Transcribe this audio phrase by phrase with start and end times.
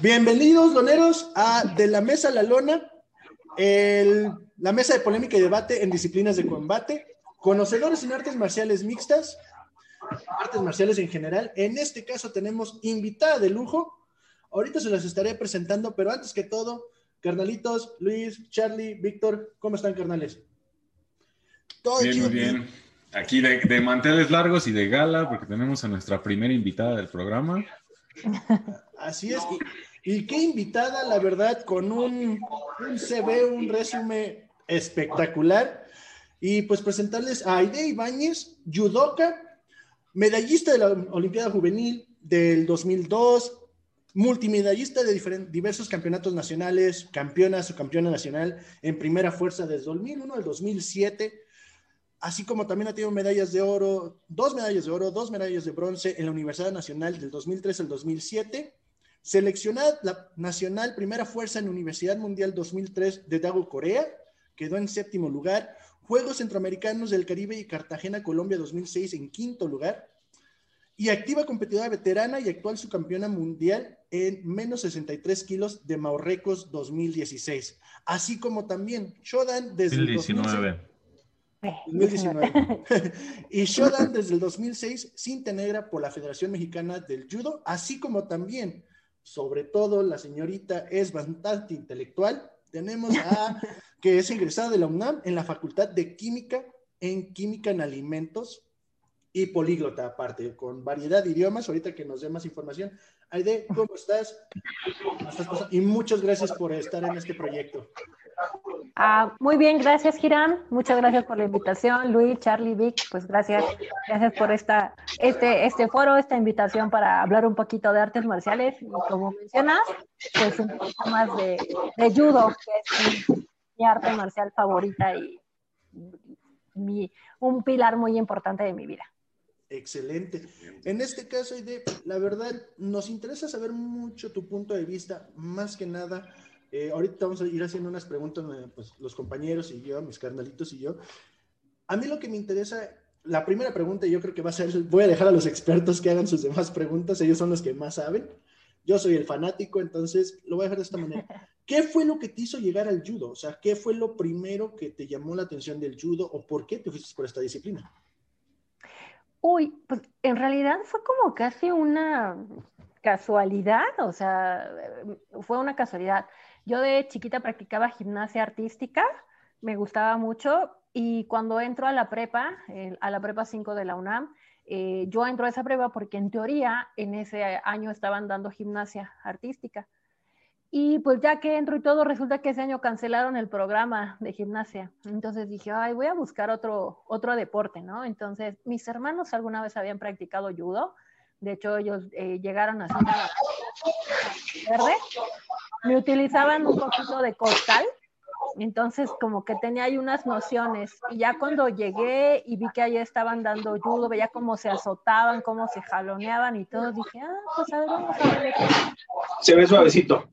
[0.00, 2.88] Bienvenidos, doneros, a De la Mesa a la Lona,
[3.56, 7.04] la mesa de polémica y debate en disciplinas de combate,
[7.36, 9.36] conocedores en artes marciales mixtas,
[10.40, 11.50] artes marciales en general.
[11.56, 13.92] En este caso tenemos invitada de lujo.
[14.52, 16.84] Ahorita se las estaré presentando, pero antes que todo,
[17.20, 20.38] carnalitos, Luis, Charlie, Víctor, ¿cómo están, carnales?
[21.82, 22.68] Todo bien, muy bien.
[23.14, 27.08] Aquí de, de, manteles largos y de gala, porque tenemos a nuestra primera invitada del
[27.08, 27.64] programa.
[28.98, 29.42] Así es.
[30.10, 32.40] Y, qué invitada, la verdad, con un,
[32.80, 35.86] un CV, un resumen espectacular.
[36.40, 39.60] Y pues presentarles a Aide Ibáñez, judoka,
[40.14, 43.52] medallista de la Olimpiada Juvenil del 2002,
[44.14, 50.42] multimedallista de diversos campeonatos nacionales, campeona o campeona nacional en primera fuerza desde 2001 al
[50.42, 51.42] 2007
[52.20, 55.70] así como también ha tenido medallas de oro, dos medallas de oro, dos medallas de
[55.70, 58.74] bronce en la Universidad Nacional del 2003 al 2007,
[59.22, 64.06] seleccionada la nacional primera fuerza en Universidad Mundial 2003 de Dago, Corea,
[64.56, 70.08] quedó en séptimo lugar, Juegos Centroamericanos del Caribe y Cartagena, Colombia 2006 en quinto lugar,
[70.96, 77.78] y activa competidora veterana y actual subcampeona mundial en menos 63 kilos de Marruecos 2016,
[78.04, 80.88] así como también Shodan desde el 2019.
[81.86, 82.82] 2019.
[83.50, 88.26] y Shodan desde el 2006, cinta negra por la Federación Mexicana del Judo, así como
[88.26, 88.84] también,
[89.28, 92.50] sobre todo, la señorita es bastante intelectual.
[92.70, 93.60] Tenemos a
[94.00, 96.64] que es ingresada de la UNAM en la Facultad de Química,
[96.98, 98.64] en Química en Alimentos
[99.32, 101.68] y políglota aparte, con variedad de idiomas.
[101.68, 102.90] Ahorita que nos dé más información.
[103.30, 104.34] Aide, ¿cómo estás?
[105.70, 107.90] Y muchas gracias por estar en este proyecto.
[109.00, 110.64] Ah, muy bien, gracias Girán.
[110.70, 112.96] Muchas gracias por la invitación, Luis, Charlie, Vic.
[113.10, 113.64] Pues gracias,
[114.08, 118.80] gracias por esta, este, este foro, esta invitación para hablar un poquito de artes marciales.
[118.82, 119.80] Y como mencionas,
[120.34, 121.58] pues un poco más de,
[121.96, 125.40] de judo, que es mi, arte marcial favorita y
[126.74, 129.04] mi, un pilar muy importante de mi vida.
[129.70, 130.42] Excelente.
[130.84, 131.54] En este caso,
[132.04, 136.34] la verdad, nos interesa saber mucho tu punto de vista, más que nada
[136.70, 140.18] eh, ahorita vamos a ir haciendo unas preguntas, eh, pues, los compañeros y yo, mis
[140.18, 140.96] carnalitos y yo.
[141.86, 142.90] A mí lo que me interesa,
[143.24, 146.00] la primera pregunta yo creo que va a ser, voy a dejar a los expertos
[146.00, 148.28] que hagan sus demás preguntas, ellos son los que más saben.
[148.84, 151.26] Yo soy el fanático, entonces lo voy a dejar de esta manera.
[151.66, 153.30] ¿Qué fue lo que te hizo llegar al judo?
[153.30, 156.66] O sea, ¿qué fue lo primero que te llamó la atención del judo o por
[156.66, 157.92] qué te fuiste por esta disciplina?
[159.42, 162.36] Uy, pues en realidad fue como casi una
[163.02, 164.70] casualidad, o sea,
[165.42, 166.26] fue una casualidad.
[166.68, 169.02] Yo de chiquita practicaba gimnasia artística,
[169.62, 172.58] me gustaba mucho y cuando entro a la prepa,
[173.00, 174.34] a la prepa 5 de la UNAM,
[174.66, 179.14] eh, yo entro a esa prepa porque en teoría en ese año estaban dando gimnasia
[179.24, 179.88] artística.
[180.70, 184.34] Y pues ya que entro y todo, resulta que ese año cancelaron el programa de
[184.34, 184.92] gimnasia.
[185.06, 188.04] Entonces dije, ay, voy a buscar otro, otro deporte, ¿no?
[188.04, 190.94] Entonces, mis hermanos alguna vez habían practicado judo.
[191.40, 192.88] De hecho, ellos eh, llegaron a
[194.68, 194.92] verde
[195.84, 197.84] me utilizaban un poquito de costal,
[198.56, 200.98] entonces como que tenía ahí unas nociones.
[201.10, 205.42] Y ya cuando llegué y vi que allí estaban dando judo, veía cómo se azotaban,
[205.42, 208.54] cómo se jaloneaban y todo, dije, ah, pues a ver, vamos a ver.
[209.40, 210.28] Se ve suavecito.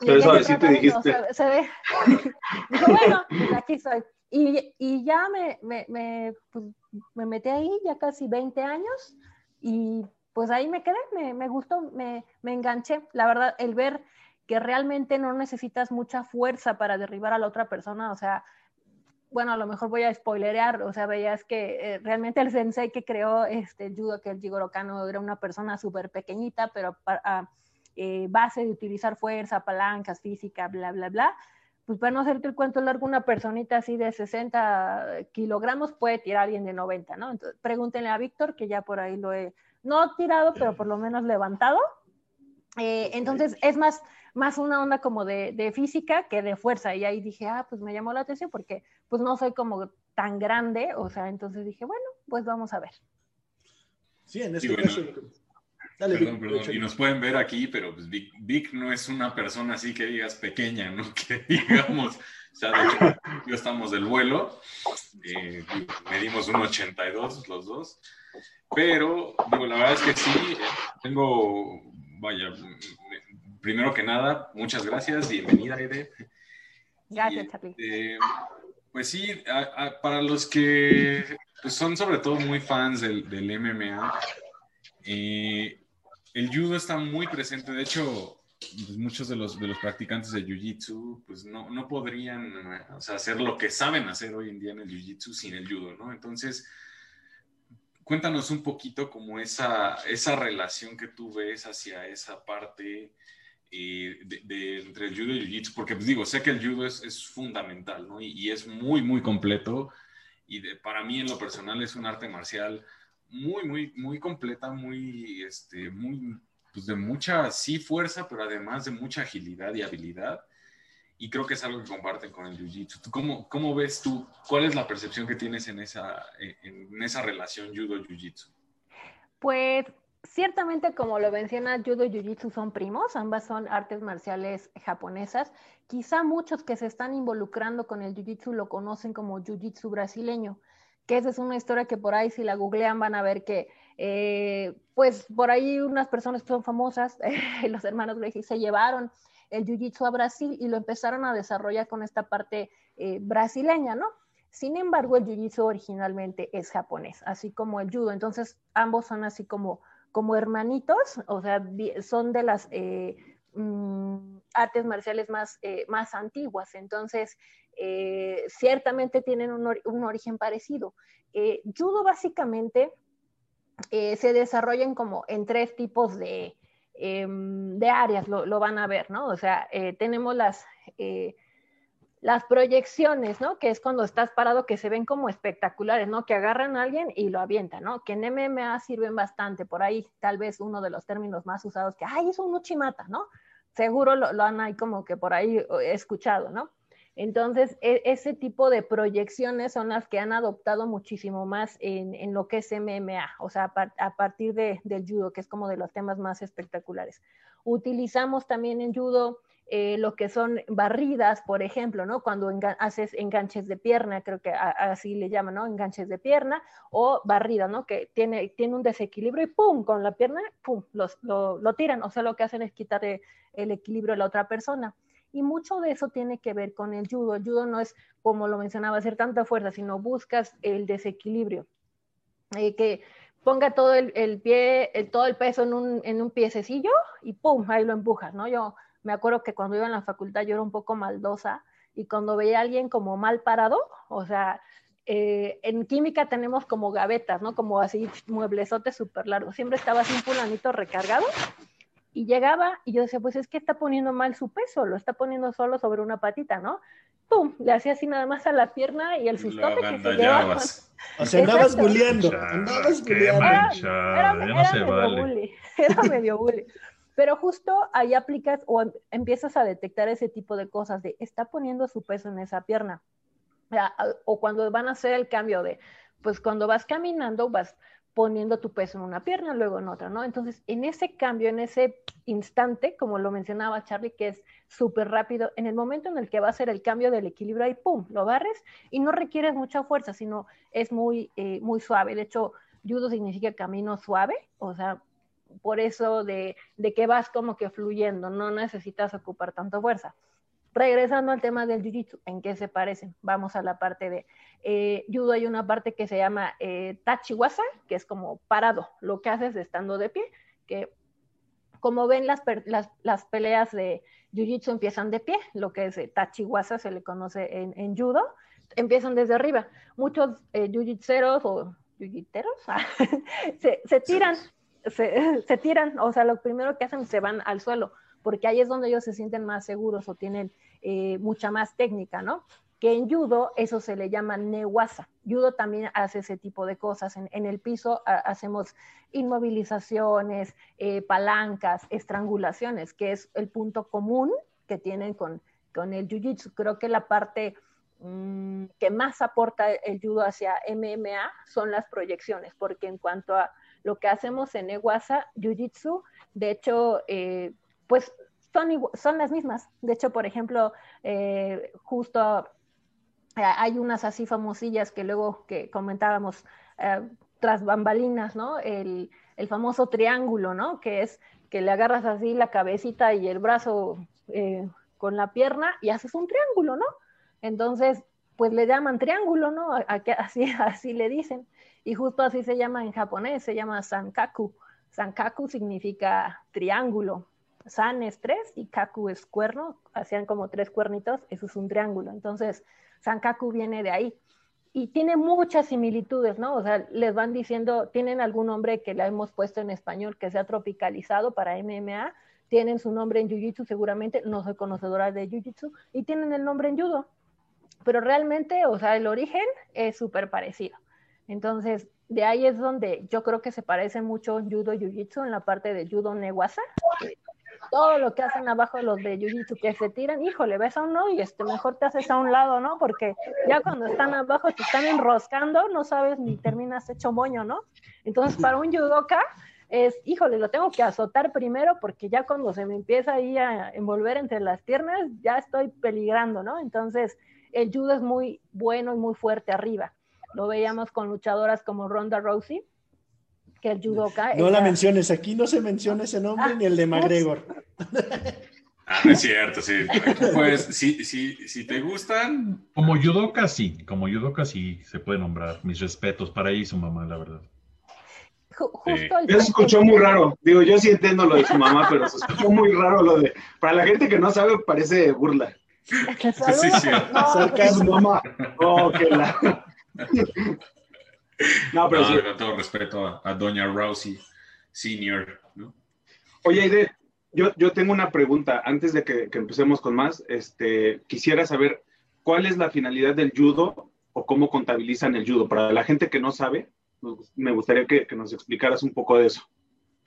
[0.00, 1.34] Se ve suavecito y dijiste.
[1.34, 1.68] Se, ve.
[2.86, 4.04] bueno, pues aquí soy.
[4.30, 6.64] Y, y ya me, me, me, pues,
[7.14, 9.16] me metí ahí, ya casi 20 años,
[9.60, 13.00] y pues ahí me quedé, me, me gustó, me, me enganché.
[13.12, 14.02] La verdad, el ver
[14.46, 18.44] que realmente no necesitas mucha fuerza para derribar a la otra persona, o sea,
[19.30, 22.90] bueno, a lo mejor voy a spoilerear, o sea, veías que eh, realmente el sensei
[22.90, 27.50] que creó este, judo, que el Jigoro Kano, era una persona súper pequeñita, pero a
[27.96, 31.36] eh, base de utilizar fuerza, palancas, física, bla, bla, bla,
[31.86, 36.40] pues para no hacerte el cuento largo, una personita así de 60 kilogramos puede tirar
[36.40, 37.30] a alguien de 90, ¿no?
[37.30, 39.54] Entonces, pregúntenle a Víctor, que ya por ahí lo he,
[39.84, 41.78] no tirado, pero por lo menos levantado.
[42.76, 44.02] Eh, entonces, es más,
[44.36, 46.94] más una onda como de, física que de fuerza.
[46.94, 50.38] Y ahí dije, ah, pues me llamó la atención porque pues no soy como tan
[50.38, 52.90] grande, o sea, entonces dije, bueno, pues vamos a ver.
[54.24, 55.02] Sí, en este caso...
[55.98, 56.62] Dale, perdón, perdón.
[56.74, 60.34] Y nos pueden ver aquí, pero pues Vic, no es una persona así que digas
[60.34, 61.04] pequeña, ¿no?
[61.14, 64.60] Que digamos, o sea, de hecho, yo estamos del vuelo,
[65.24, 65.64] eh,
[66.10, 68.00] medimos un 82 los dos,
[68.74, 70.58] pero digo, la verdad es que sí,
[71.02, 71.80] tengo,
[72.20, 72.50] vaya,
[73.66, 76.12] primero que nada, muchas gracias, bienvenida, Ede.
[77.08, 77.70] Gracias, Charlie.
[77.70, 78.16] Este,
[78.92, 79.42] pues sí,
[80.00, 84.20] para los que pues, son sobre todo muy fans del, del MMA,
[85.02, 85.84] eh,
[86.32, 87.72] el judo está muy presente.
[87.72, 92.52] De hecho, pues, muchos de los, de los practicantes de Jiu-Jitsu pues no, no podrían
[92.92, 95.68] o sea, hacer lo que saben hacer hoy en día en el Jiu-Jitsu sin el
[95.68, 96.12] judo, ¿no?
[96.12, 96.68] Entonces,
[98.04, 103.10] cuéntanos un poquito como esa, esa relación que tú ves hacia esa parte
[103.70, 106.86] eh, de, entre el judo y el jiu-jitsu, porque pues digo, sé que el judo
[106.86, 108.20] es, es fundamental, ¿no?
[108.20, 109.92] Y, y, es muy, muy completo
[110.46, 112.84] y de, para mí en lo personal es un arte marcial
[113.28, 116.38] muy, muy, muy completa, muy, este, muy,
[116.72, 120.40] pues de mucha, sí, fuerza, pero además de mucha agilidad y habilidad.
[121.18, 123.10] Y creo que es algo que comparten con el Jiu-Jitsu.
[123.10, 124.28] ¿Cómo, ¿Cómo ves tú?
[124.46, 128.48] ¿Cuál es la percepción que tienes en esa, en esa relación Judo-Jiu-Jitsu?
[129.38, 129.86] Pues
[130.28, 135.52] ciertamente, como lo menciona, Judo y Jiu-Jitsu son primos, ambas son artes marciales japonesas.
[135.86, 140.58] Quizá muchos que se están involucrando con el Jiu-Jitsu lo conocen como Jiu-Jitsu brasileño,
[141.06, 143.68] que esa es una historia que por ahí si la googlean van a ver que
[143.98, 147.18] eh, pues por ahí unas personas que son famosas,
[147.68, 149.10] los hermanos Gracie, se llevaron
[149.50, 154.06] el jiu-jitsu a Brasil y lo empezaron a desarrollar con esta parte eh, brasileña, ¿no?
[154.50, 158.10] Sin embargo, el jiu-jitsu originalmente es japonés, así como el judo.
[158.10, 159.80] Entonces, ambos son así como,
[160.16, 161.62] como hermanitos, o sea,
[162.00, 163.18] son de las eh,
[163.52, 165.58] mm, artes marciales más,
[165.88, 166.74] más antiguas.
[166.74, 167.36] Entonces,
[168.48, 170.94] ciertamente tienen un, un origen parecido.
[171.76, 172.90] judo básicamente
[173.90, 176.56] eh, se desarrollan como en tres tipos de,
[176.94, 179.26] em, de áreas, lo, van a ver, ¿no?
[179.26, 180.64] O sea, eh, tenemos las,
[180.96, 181.36] eh,
[182.26, 183.56] las proyecciones, ¿no?
[183.60, 186.26] Que es cuando estás parado que se ven como espectaculares, ¿no?
[186.26, 188.02] Que agarran a alguien y lo avientan, ¿no?
[188.02, 191.94] Que en MMA sirven bastante, por ahí tal vez uno de los términos más usados
[191.94, 193.28] que, ay, es un uchimata, ¿no?
[193.76, 196.72] Seguro lo, lo han ahí como que por ahí escuchado, ¿no?
[197.14, 202.48] Entonces, e, ese tipo de proyecciones son las que han adoptado muchísimo más en, lo
[202.48, 206.18] que es MMA, o sea, a, partir del judo, que es como de los temas
[206.18, 207.22] más espectaculares.
[207.62, 209.38] Utilizamos también en judo
[209.68, 212.22] eh, lo que son barridas, por ejemplo, ¿no?
[212.22, 215.66] Cuando haces enganches de pierna, creo que así le llaman, ¿no?
[215.66, 217.84] Enganches de pierna o barrida, ¿no?
[217.84, 219.84] Que tiene, tiene un desequilibrio y ¡pum!
[219.84, 220.84] Con la pierna, ¡pum!
[220.92, 224.46] lo, lo tiran, o sea, lo que hacen es quitar el equilibrio a la otra
[224.46, 224.94] persona.
[225.32, 227.34] Y mucho de eso tiene que ver con el judo.
[227.34, 231.66] El judo no es, como lo mencionaba, hacer tanta fuerza, sino buscas el desequilibrio.
[232.56, 233.02] Eh, que
[233.42, 236.90] ponga todo el, pie, todo el peso en un, en un piececillo
[237.22, 237.68] y ¡pum!
[237.68, 238.46] Ahí lo empujas, ¿no?
[238.46, 241.64] Yo me acuerdo que cuando iba en la facultad yo era un poco maldosa
[241.94, 244.60] y cuando veía a alguien como mal parado, o sea,
[245.06, 247.54] eh, en química tenemos como gavetas, ¿no?
[247.54, 249.54] Como así mueblesotes súper largos.
[249.54, 251.24] Siempre estaba así un fulanito recargado
[252.12, 255.12] y llegaba y yo decía, pues es que está poniendo mal su peso, lo está
[255.12, 256.80] poniendo solo sobre una patita, ¿no?
[257.28, 257.54] ¡Pum!
[257.60, 260.56] Le hacía así nada más a la pierna y el sustote que se llevaba.
[261.18, 263.44] O sea, andabas bulleando, andabas bulleando.
[264.16, 266.66] Era, medio bully, era medio bully.
[267.16, 271.46] Pero justo ahí aplicas o em, empiezas a detectar ese tipo de cosas de está
[271.46, 273.02] poniendo su peso en esa pierna.
[274.24, 275.80] O cuando van a hacer el cambio de,
[276.22, 277.74] pues cuando vas caminando, vas
[278.14, 280.24] poniendo tu peso en una pierna, luego en otra, ¿no?
[280.24, 285.50] Entonces, en ese cambio, en ese instante, como lo mencionaba Charlie, que es súper rápido,
[285.56, 288.06] en el momento en el que va a ser el cambio del equilibrio, ahí, ¡pum!,
[288.08, 292.14] lo barres y no requieres mucha fuerza, sino es muy, eh, muy suave.
[292.14, 292.52] De hecho,
[292.88, 295.02] judo significa camino suave, o sea,
[295.62, 300.14] por eso de, de que vas como que fluyendo, no necesitas ocupar tanta fuerza
[300.76, 303.14] regresando al tema del jiu-jitsu, ¿en qué se parecen?
[303.22, 304.26] Vamos a la parte de
[304.62, 309.22] eh, judo, hay una parte que se llama eh, tachiwasa, que es como parado, lo
[309.22, 310.30] que haces estando de pie,
[310.66, 310.92] que
[311.80, 312.42] como ven las,
[313.02, 314.02] las, peleas de
[314.34, 318.22] jiu-jitsu empiezan de pie, lo que es eh, tachiwasa se le conoce en, judo,
[318.76, 319.68] empiezan desde arriba.
[319.96, 322.58] Muchos eh, jiu-jitseros o jiu-jiteros
[323.60, 324.36] se, se, tiran,
[325.46, 328.68] se, tiran, o sea, lo primero que hacen se van al suelo, porque ahí es
[328.68, 330.52] donde ellos se sienten más seguros o tienen
[330.82, 332.44] eh, mucha más técnica, ¿no?
[332.78, 335.08] Que en judo eso se le llama newasa.
[335.26, 337.16] Judo también hace ese tipo de cosas.
[337.16, 338.74] En, el piso hacemos
[339.12, 344.30] inmovilizaciones, eh, palancas, estrangulaciones, que es el punto común
[344.66, 345.40] que tienen con,
[345.74, 346.52] con el jiu-jitsu.
[346.54, 347.54] Creo que la parte
[348.00, 353.52] mm, que más aporta el judo hacia MMA son las proyecciones, porque en cuanto a
[353.82, 356.02] lo que hacemos en Ewasa, Jiu-Jitsu,
[356.34, 357.52] de hecho, eh,
[357.86, 358.12] pues
[358.52, 359.68] son, son las mismas.
[359.80, 362.46] De hecho, por ejemplo, eh, justo
[363.36, 366.44] eh, hay unas así famosillas que luego que comentábamos
[367.40, 368.58] tras bambalinas, ¿no?
[368.58, 370.78] El, el, famoso triángulo, ¿no?
[370.80, 374.06] Que es que le agarras así la cabecita y el brazo
[374.98, 376.84] con la pierna y haces un triángulo, ¿no?
[377.40, 378.04] Entonces,
[378.36, 379.70] pues le llaman triángulo, ¿no?
[380.18, 381.46] así, le dicen.
[381.84, 384.52] Y justo así se llama en japonés, se llama sankaku.
[384.90, 387.26] Sankaku significa triángulo.
[387.66, 392.12] San es tres y Kaku es cuerno, hacían como tres cuernitos, eso es un triángulo.
[392.12, 392.64] Entonces,
[393.00, 394.14] San Kaku viene de ahí.
[394.72, 396.54] Y tiene muchas similitudes, ¿no?
[396.54, 400.30] O sea, les van diciendo, tienen algún nombre que le hemos puesto en español que
[400.30, 402.14] sea tropicalizado para MMA,
[402.48, 406.68] tienen su nombre en Jiu-Jitsu seguramente, no soy conocedora de Jiu-Jitsu, y tienen el nombre
[406.68, 407.06] en Judo.
[407.84, 409.44] Pero realmente, o sea, el origen
[409.74, 410.76] es súper parecido.
[411.28, 415.30] Entonces, de ahí es donde yo creo que se parecen mucho Judo y Jiu-Jitsu en
[415.30, 416.62] la parte de Judo Newasa.
[417.70, 421.08] Todo lo que hacen abajo los de Jiu-Jitsu que se tiran, híjole, ves a uno
[421.10, 422.78] y este, mejor te haces a un lado, ¿no?
[422.78, 423.14] Porque
[423.48, 427.62] ya cuando están abajo te están enroscando, no sabes ni terminas hecho moño, ¿no?
[428.04, 429.20] Entonces, para un judoka
[429.68, 433.70] es, híjole, lo tengo que azotar primero porque ya cuando se me empieza ahí a
[433.70, 436.60] envolver entre las piernas, ya estoy peligrando, ¿no?
[436.60, 437.18] Entonces,
[437.56, 439.94] el judo es muy bueno y muy fuerte arriba.
[440.34, 442.62] Lo veíamos con luchadoras como Ronda Rousey,
[443.62, 444.34] que el judoka...
[444.34, 447.46] No la menciones, aquí no se menciona ese nombre ni el de McGregor.
[448.88, 449.72] Ah, es cierto, sí.
[450.32, 452.68] Pues, si, si, si te gustan...
[452.74, 453.84] Como judoka, sí.
[453.84, 455.58] Como judoka, sí se puede nombrar.
[455.64, 457.40] Mis respetos para ella y su mamá, la verdad.
[458.54, 460.38] Justo Eso se escuchó muy raro.
[460.40, 463.32] Digo, yo sí entiendo lo de su mamá, pero se escuchó muy raro lo de...
[463.60, 465.56] Para la gente que no sabe, parece burla.
[465.86, 466.88] Sí, sí.
[467.12, 468.22] No, su mamá.
[468.58, 469.64] Oh, que la...
[471.72, 474.18] no, pero con todo respeto a, Doña Rousey
[474.72, 475.40] Senior.
[475.54, 475.72] ¿no?
[476.44, 476.90] Oye, Aide,
[477.32, 478.62] yo, yo tengo una pregunta.
[478.64, 481.84] Antes de que, empecemos con más, este, quisiera saber
[482.24, 485.48] cuál es la finalidad del judo o cómo contabilizan el judo.
[485.48, 486.68] Para la gente que no sabe,
[487.36, 489.42] me gustaría que, nos explicaras un poco de eso.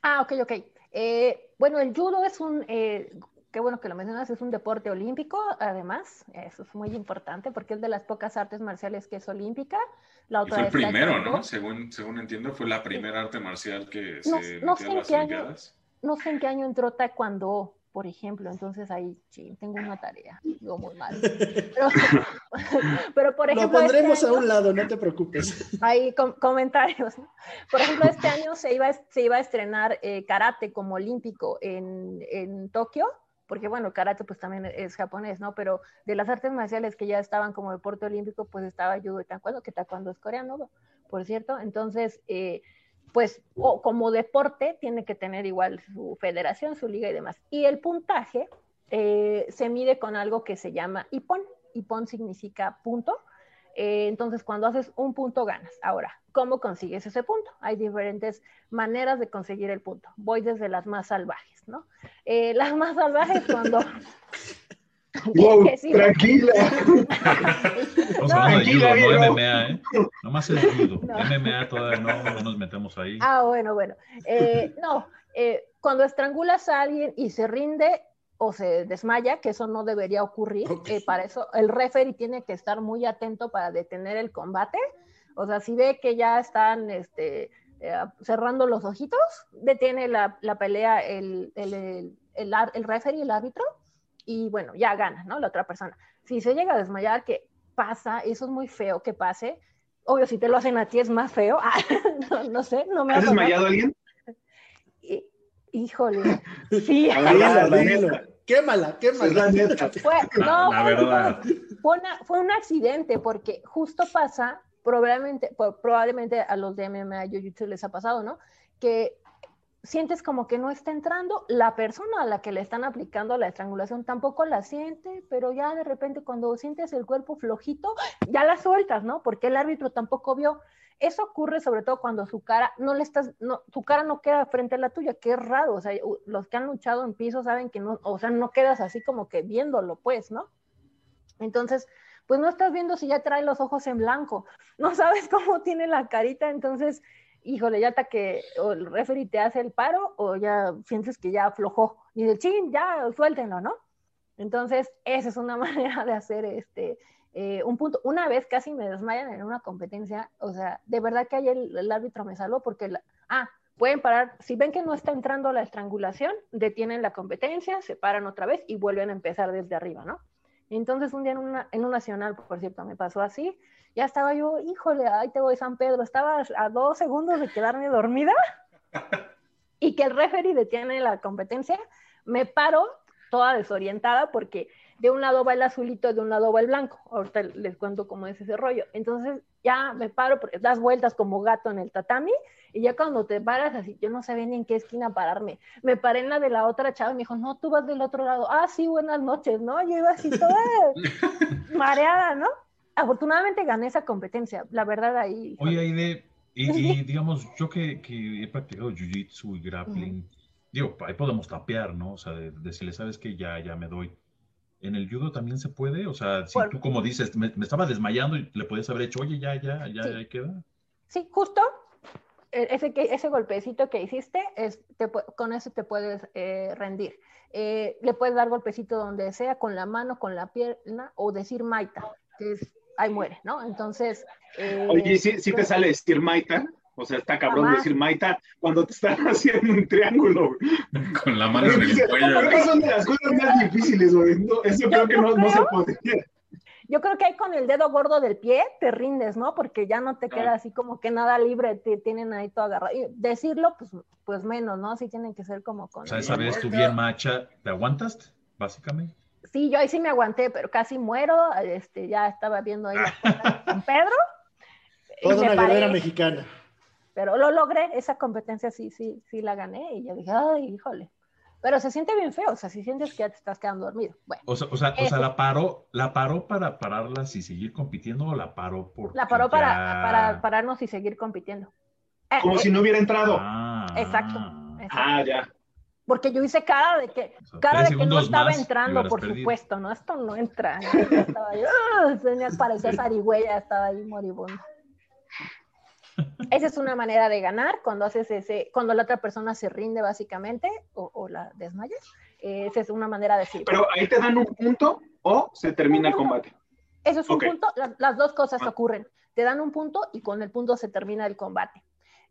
[0.01, 0.51] Ah, ok, ok.
[0.91, 3.13] Eh, bueno, el judo es un, eh,
[3.51, 7.73] qué bueno que lo mencionas, es un deporte olímpico, además, eso es muy importante porque
[7.73, 9.77] es de las pocas artes marciales que es olímpica.
[10.27, 11.43] La otra fue el primero, ¿no?
[11.43, 15.55] Según, según entiendo, fue la primera arte marcial que se no, sé en qué año,
[16.01, 20.39] no sé en qué año entró Taekwondo, por ejemplo, entonces ahí sí, tengo una tarea,
[20.43, 21.19] digo muy mal.
[23.15, 23.79] Pero, por ejemplo...
[23.79, 25.75] Lo pondremos este a un lado, no te preocupes.
[25.81, 27.15] Hay comentarios.
[27.71, 32.23] Por ejemplo, este año se iba, se iba a estrenar eh, karate como olímpico en,
[32.29, 33.07] en Tokio,
[33.49, 35.55] porque bueno, karate pues también es japonés, ¿no?
[35.55, 39.25] Pero de las artes marciales que ya estaban como deporte olímpico, pues estaba judo y
[39.25, 40.69] taekwondo, que taekwondo es coreano,
[41.09, 41.59] por cierto.
[41.59, 42.61] Entonces, eh,
[43.11, 47.41] pues como deporte tiene que tener igual su federación, su liga y demás.
[47.49, 48.47] Y el puntaje
[48.91, 51.41] eh, se mide con algo que se llama IPON.
[51.73, 53.17] IPON significa punto.
[53.81, 55.71] Eh, entonces, cuando haces un punto, ganas.
[55.81, 57.49] Ahora, ¿cómo consigues ese punto?
[57.61, 60.09] Hay diferentes maneras de conseguir el punto.
[60.17, 61.85] Voy desde las más salvajes, ¿no?
[62.25, 63.79] Eh, las más salvajes cuando...
[65.35, 66.53] Wow, tranquila.
[68.21, 69.81] Hablando de judo, no MMA, ¿eh?
[70.23, 71.01] Nomás es judo.
[71.01, 73.17] MMA todavía no, no, nos metemos ahí.
[73.19, 73.95] Ah, bueno, bueno.
[74.25, 75.07] Eh, no,
[75.81, 78.01] cuando estrangulas a alguien y se rinde,
[78.41, 80.67] o se desmaya, que eso no debería ocurrir.
[80.87, 84.79] Eh, para eso el referee tiene que estar muy atento para detener el combate.
[85.35, 89.19] O sea, si ve que ya están este, eh, cerrando los ojitos,
[89.51, 93.65] detiene la, la pelea el, el, el, el, referee, el árbitro,
[94.25, 95.37] y bueno, ya gana, ¿no?
[95.39, 95.97] La otra persona.
[96.23, 99.59] Si se llega a desmayar, que pasa, eso es muy feo que pase.
[100.05, 101.59] Obvio, si te lo hacen a ti es más feo.
[102.31, 103.93] no, no, sé, no me ¿Has desmayado alguien?
[105.71, 106.41] Híjole.
[106.85, 107.09] Sí.
[108.45, 109.51] Quémala, quémala.
[110.01, 111.41] Fue, no, la, verdad.
[112.25, 117.89] Fue, un accidente porque justo pasa, probablemente, probablemente a los de MMA Jiu-Jitsu les ha
[117.89, 118.39] pasado, ¿no?
[118.79, 119.19] Que
[119.83, 123.47] sientes como que no está entrando, la persona a la que le están aplicando la
[123.47, 127.93] estrangulación tampoco la siente, pero ya de repente cuando sientes el cuerpo flojito,
[128.27, 129.21] ya la sueltas, ¿no?
[129.21, 130.59] Porque el árbitro tampoco vio.
[130.99, 133.31] Eso ocurre sobre todo cuando su cara no le estás,
[133.73, 135.93] su cara no queda frente a la tuya, que es raro, o sea,
[136.25, 139.29] los que han luchado en piso saben que no, o sea, no quedas así como
[139.29, 140.49] que viéndolo, pues, ¿no?
[141.39, 141.87] Entonces,
[142.27, 144.45] pues no estás viendo si ya trae los ojos en blanco,
[144.77, 147.01] no sabes cómo tiene la carita, entonces,
[147.43, 151.45] híjole, ya hasta que el referee te hace el paro o ya sientes que ya
[151.45, 153.75] aflojó y dice, ching, ya suéltenlo, ¿no?
[154.37, 155.57] Entonces, esa es una
[155.95, 156.97] manera de hacer este,
[157.41, 161.25] eh, un punto, una vez casi me desmayan en una competencia, o sea, de verdad
[161.29, 162.91] que ayer el, árbitro me salvó porque,
[163.29, 167.95] ah, pueden parar, si ven que no está entrando la estrangulación, detienen la competencia, se
[167.95, 170.19] paran otra vez y vuelven a empezar desde arriba, ¿no?
[170.69, 173.57] Entonces un día en, un nacional, por cierto, me pasó así,
[173.95, 177.87] ya estaba yo, híjole, ahí te voy San Pedro, estaba a dos segundos de quedarme
[177.87, 178.33] dormida
[179.79, 181.79] y que el referee detiene la competencia,
[182.25, 182.85] me paro
[183.31, 184.67] toda desorientada porque
[184.99, 186.99] de un lado va el azulito, de un lado va el blanco.
[187.11, 188.85] Ahorita les cuento cómo es ese rollo.
[188.93, 192.31] Entonces, ya me paro, porque das vueltas como gato en el tatami,
[192.73, 195.59] y ya cuando te paras así, yo no sabía ni en qué esquina pararme.
[195.81, 198.01] Me paré en la de la otra chava y me dijo, no, tú vas del
[198.01, 198.49] otro lado.
[198.49, 199.81] Ah, sí, buenas noches, ¿no?
[199.81, 200.55] Yo iba así toda
[201.75, 202.47] mareada, ¿no?
[202.95, 205.55] Afortunadamente gané esa competencia, la verdad ahí.
[205.59, 210.29] Oye, Aide, y, digamos, yo que, que he practicado jiu-jitsu y grappling,
[210.71, 212.13] digo, ahí podemos tapear, ¿no?
[212.13, 214.11] O sea, de, decirle, sabes que ya, ya me doy.
[214.81, 216.07] ¿En el judo también se puede?
[216.07, 219.37] O sea, si tú como dices, me, estaba desmayando y le puedes haber hecho, oye,
[219.39, 220.63] ya, ya, ya, ya queda.
[221.07, 221.61] Sí, justo
[222.51, 224.79] e, ese, ese golpecito que hiciste, es,
[225.35, 227.19] con eso te puedes eh, rendir.
[227.51, 231.63] Eh, le puedes dar golpecito donde sea, con la mano, con la pierna, o decir
[231.63, 232.05] maita,
[232.37, 233.65] que es, ahí muere, ¿no?
[233.65, 234.25] Entonces...
[234.57, 236.65] Eh, Oye, ¿sí, sí te sale decir maita?
[236.99, 240.57] O sea, está cabrón decir Maita cuando te están haciendo un triángulo.
[241.23, 242.41] Con la mano en el cuello.
[242.41, 244.35] Porque son de las cosas más difíciles, güey.
[244.65, 246.25] eso creo que no, no se podría.
[246.89, 249.53] Yo creo que ahí con el dedo gordo del pie te rindes, ¿no?
[249.53, 252.95] Porque ya no te queda así como que nada libre, te tienen ahí todo agarrado.
[252.95, 253.91] Y decirlo, pues,
[254.25, 254.97] pues menos, ¿no?
[254.97, 256.03] Sí tienen que ser como con...
[256.03, 258.25] O sea, esa vez tú bien macha, ¿te aguantaste,
[258.57, 259.13] básicamente?
[259.53, 261.53] Sí, yo ahí sí me aguanté, pero casi muero.
[261.63, 262.97] Este, ya estaba viendo ahí
[263.65, 264.15] con Pedro.
[265.21, 266.45] Toda una guerrera mexicana
[267.13, 271.09] pero lo logré, esa competencia sí, sí, sí la gané y yo dije, ay, híjole.
[271.61, 274.15] Pero se siente bien feo, o sea, si sientes que ya te estás quedando dormido.
[274.25, 277.73] Bueno, o sea, o sea, o sea la paró, la paró para pararlas y seguir
[277.73, 279.67] compitiendo o la paró por La paró para,
[280.01, 281.73] para pararnos y seguir compitiendo.
[282.29, 283.37] Eh, Como eh, si no hubiera entrado.
[283.39, 284.39] Ah, exacto,
[284.91, 285.47] Ah, ya.
[286.05, 289.91] Porque yo hice cara de que, cara de que no estaba entrando, por supuesto, ¿no?
[289.91, 290.79] Esto no entra.
[290.79, 291.67] Estaba yo,
[292.07, 294.59] uh, parecía zarigüeya, estaba ahí moribundo.
[296.51, 300.01] Esa es una manera de ganar cuando haces ese, cuando la otra persona se rinde
[300.01, 302.13] básicamente o, la desmayas.
[302.39, 303.63] esa es una manera de decir.
[303.65, 306.53] Pero ahí te dan un punto o se termina el combate.
[307.03, 308.69] Eso es un punto, las dos cosas ah.
[308.69, 309.07] ocurren.
[309.33, 311.83] Te dan un punto y con el punto se termina el combate.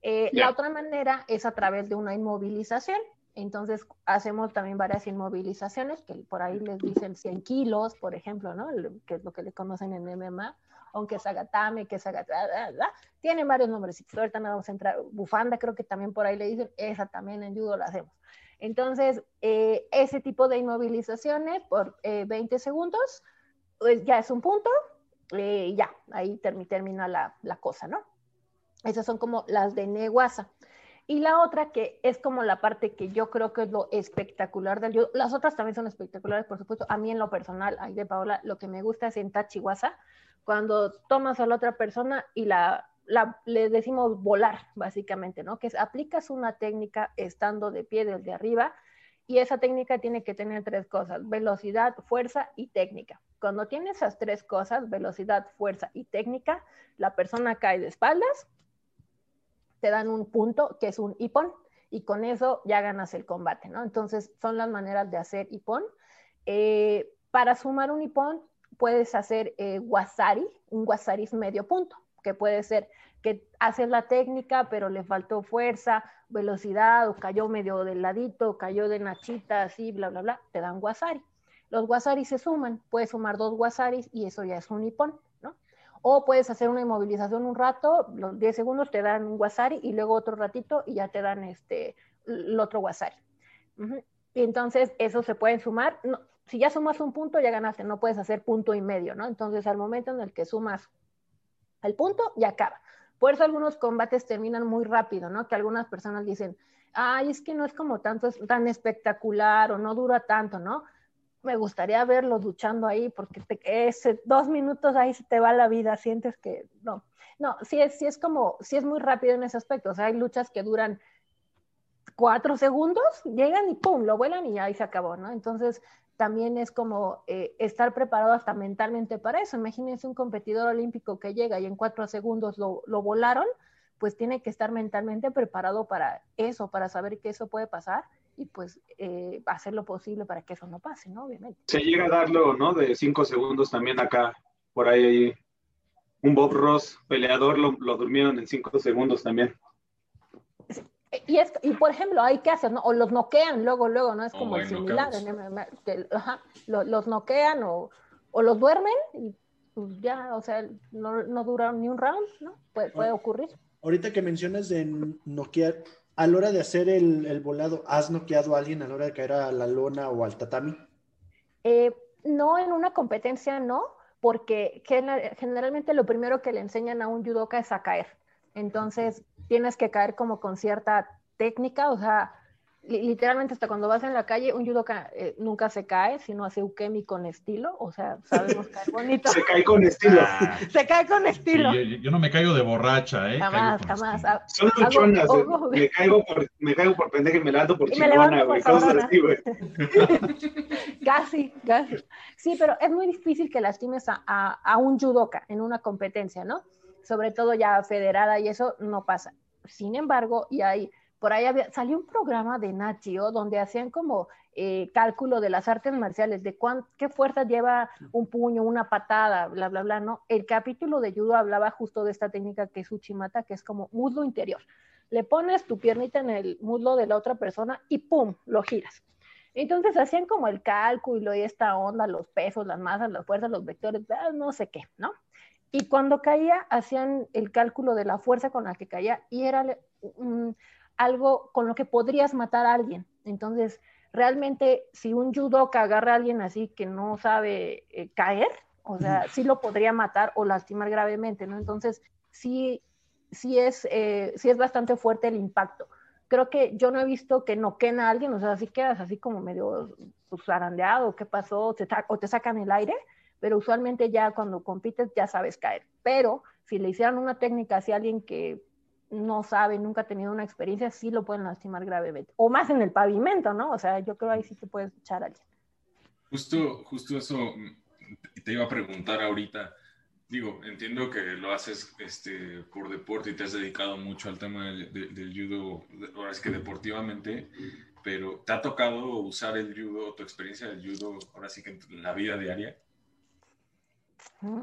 [0.03, 2.99] Eh, la otra manera es a través de una inmovilización.
[3.35, 8.69] Entonces hacemos también varias inmovilizaciones, que por ahí les dicen 100 kilos, por ejemplo, ¿no?
[9.07, 10.57] Que es lo que le conocen en MMA
[10.93, 12.79] aunque es agatame, que es agatame,
[13.21, 14.05] tiene varios nombres.
[14.17, 17.43] Ahorita no vamos a entrar, bufanda creo que también por ahí le dicen, esa también
[17.43, 18.13] en judo la hacemos.
[18.61, 23.23] Entonces, eh, ese tipo de inmovilizaciones por 20 eh, segundos,
[23.79, 24.71] pues ya es un punto,
[25.33, 28.01] eh, ya, ahí termina la, la, cosa, ¿no?
[28.85, 30.51] Esas son como las de Neguasa.
[31.07, 34.81] Y la otra que es como la parte que yo creo que es lo espectacular
[34.81, 35.11] del judo.
[35.15, 36.85] Las otras también son espectaculares, por supuesto.
[36.89, 39.97] A mí en lo personal, ahí de Paola, lo que me gusta es en Tachihuasa,
[40.49, 42.89] cuando tomas a la otra persona y la,
[43.45, 45.59] le decimos volar, básicamente, ¿no?
[45.59, 48.75] Que es aplicas una técnica estando de pie desde arriba
[49.27, 53.21] y esa técnica tiene que tener tres cosas, velocidad, fuerza y técnica.
[53.39, 56.65] Cuando tiene esas tres cosas, velocidad, fuerza y técnica,
[56.97, 58.49] la persona cae de espaldas,
[59.81, 61.53] te dan un punto que es un hipón
[61.91, 63.83] y con eso ya ganas el combate, ¿no?
[63.83, 65.85] Entonces son las maneras de hacer hipón.
[66.47, 68.41] Eh, para sumar un hipón
[68.77, 72.89] puedes hacer eh, wasari, un wasari medio punto, que puede ser
[73.23, 78.89] que haces la técnica, pero le faltó fuerza, velocidad, o cayó medio del ladito, cayó
[78.89, 81.23] de nachita, así, bla, bla, bla, te dan wasari.
[81.71, 85.55] Los wasari se suman, puedes sumar dos wasaris y eso ya es un nipón, ¿no?
[86.01, 89.93] O puedes hacer una inmovilización un rato, los 10 segundos te dan un wasari y
[89.93, 93.17] luego otro ratito y ya te dan este, el otro wasari.
[94.35, 95.99] Y entonces eso se pueden sumar.
[96.05, 99.27] No, si ya sumas un punto, ya ganaste, no puedes hacer punto y medio, ¿no?
[99.27, 100.89] Entonces, al momento en el que sumas
[101.83, 102.81] el punto, ya acaba.
[103.19, 105.49] Por eso algunos combates terminan muy rápido, ¿no?
[105.49, 106.57] Que algunas personas dicen,
[106.93, 110.85] ay, es que no es como tanto, tan espectacular o no dura tanto, ¿no?
[111.43, 115.69] Me gustaría verlos luchando ahí porque te, ese, dos minutos ahí se te va la
[115.69, 117.05] vida, sientes que no.
[117.39, 119.91] No, sí es, es como, sí es muy rápido en ese aspecto.
[119.91, 121.01] O sea, hay luchas que duran
[122.17, 125.31] cuatro segundos, llegan y pum, lo vuelan y ahí se acabó, ¿no?
[125.31, 125.81] Entonces,
[126.19, 129.57] también es como eh, estar preparado hasta mentalmente para eso.
[129.57, 133.47] Imagínense un competidor olímpico que llega y en cuatro segundos lo, volaron,
[133.99, 138.03] pues tiene que estar mentalmente preparado para eso, para saber que eso puede pasar
[138.37, 141.27] y pues eh, hacer lo posible para que eso no pase, ¿no?
[141.27, 141.61] Obviamente.
[141.69, 142.73] Se llega a darlo, ¿no?
[142.73, 144.35] De cinco segundos también acá,
[144.73, 145.33] por ahí,
[146.23, 149.55] un Bob Ross peleador lo, lo durmieron en cinco segundos también.
[151.27, 152.81] Y, es, y por ejemplo, hay que hacer, ¿no?
[152.81, 154.25] O los noquean luego, luego, ¿no?
[154.25, 155.11] Es como el similar
[156.67, 157.91] los noquean o,
[158.31, 159.35] o, los duermen y
[159.75, 162.57] pues ya, o sea, no, no duran ni un round, ¿no?
[162.75, 163.49] Puede, puede ocurrir.
[163.83, 164.85] Ahorita que mencionas de
[165.25, 165.77] noquear,
[166.17, 169.05] a la hora de hacer el, el, volado, ¿has noqueado a alguien a la hora
[169.07, 170.77] de caer a la lona o al tatami?
[171.63, 171.95] Eh,
[172.25, 173.85] no, en una competencia no,
[174.21, 174.83] porque
[175.39, 178.18] generalmente lo primero que le enseñan a un judoka es a caer.
[178.59, 182.33] Entonces, tienes que caer como con cierta técnica, o sea,
[182.83, 186.63] literalmente hasta cuando vas en la calle, un judoka eh, nunca se cae, sino hace
[186.63, 189.29] ukemi con estilo, o sea, sabemos caer bonito.
[189.33, 190.21] se cae con estilo.
[190.23, 190.59] Ah.
[190.71, 191.75] se cae con estilo.
[191.75, 193.39] yo, no me caigo de borracha, ¿eh?
[193.39, 194.23] Jamás, jamás.
[194.47, 195.45] Son luchonas, eh.
[195.71, 199.21] me, caigo por, me caigo por pendeja y me levanto por chingona, güey, cosas así,
[199.21, 199.37] güey.
[201.05, 201.97] casi, casi.
[202.37, 206.45] Sí, pero es muy difícil que lastimes a, a, a un judoka en una competencia,
[206.45, 206.63] ¿no?
[207.09, 209.33] Sobre todo ya federada y eso no pasa.
[209.65, 214.29] Sin embargo, y hay por ahí había, salió un programa de Nachio donde hacían como
[214.55, 216.57] eh, cálculo de las artes marciales, de
[216.97, 220.23] qué fuerza lleva un puño, una patada, bla, bla, bla, ¿no?
[220.29, 223.89] El capítulo de judo hablaba justo de esta técnica que es Uchimata, que es como
[223.91, 224.61] muslo interior.
[225.11, 228.35] Le pones tu piernita en el muslo de la otra persona y ¡pum!
[228.47, 229.03] lo giras.
[229.55, 233.65] Entonces hacían como el cálculo y esta onda, los pesos, las masas, las fuerzas, los
[233.65, 234.03] vectores,
[234.35, 235.13] no sé qué, ¿no?
[235.71, 239.79] Y cuando caía, hacían el cálculo de la fuerza con la que caía y era
[240.97, 243.07] algo con lo que podrías matar a alguien.
[243.25, 243.81] Entonces,
[244.13, 248.49] realmente, si un judoka agarra a alguien así que no sabe eh, caer,
[248.83, 251.59] o sea, sí lo podría matar o lastimar gravemente, ¿no?
[251.59, 252.01] Entonces,
[252.31, 252.83] sí,
[253.31, 255.89] sí es, eh, sí es bastante fuerte el impacto.
[256.29, 259.19] Creo que yo no he visto que noquen a alguien, o sea, si quedas así
[259.19, 259.95] como medio
[260.31, 261.75] pues, zarandeado, ¿qué pasó?
[261.75, 262.95] Te o te sacan el aire,
[263.41, 265.87] pero usualmente ya cuando compites ya sabes caer.
[266.03, 268.63] Pero si le hicieran una técnica así a alguien que
[269.11, 272.33] no sabe, nunca ha tenido una experiencia, sí lo pueden lastimar gravemente.
[272.37, 273.71] O más en el pavimento, ¿no?
[273.73, 275.45] O sea, yo creo ahí sí te puedes echar a alguien.
[276.31, 277.55] Justo, justo eso
[278.45, 279.75] te iba a preguntar ahorita.
[280.29, 284.67] Digo, entiendo que lo haces este, por deporte y te has dedicado mucho al tema
[284.67, 287.49] del, del, judo, ahora es que deportivamente,
[288.05, 292.03] pero ¿te ha tocado usar el judo, tu experiencia del judo, ahora sí que en
[292.03, 292.77] la vida diaria?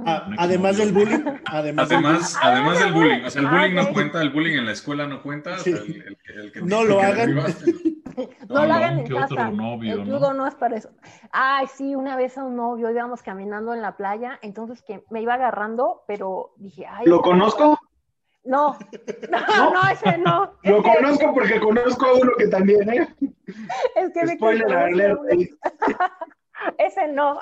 [0.06, 1.23] Ah, además del bullying.
[1.45, 3.25] Además, además, además del bullying.
[3.25, 5.58] O sea, el bullying no cuenta, el bullying en la escuela no cuenta.
[6.63, 7.36] no lo hagan.
[8.47, 9.49] No, lo hagan en casa.
[9.49, 10.47] el judo ¿no?
[10.47, 10.89] es para eso.
[11.32, 15.21] Ay, sí, una vez a un novio íbamos caminando en la playa, entonces que me
[15.21, 17.06] iba agarrando, pero dije, ay.
[17.06, 17.78] ¿Lo conozco?
[18.47, 18.78] No,
[19.32, 20.54] no, no, ese no.
[20.63, 23.15] Lo conozco porque conozco a uno que también, ¿eh?
[23.95, 25.19] Es que Spoiler alert.
[26.78, 27.39] Ese no.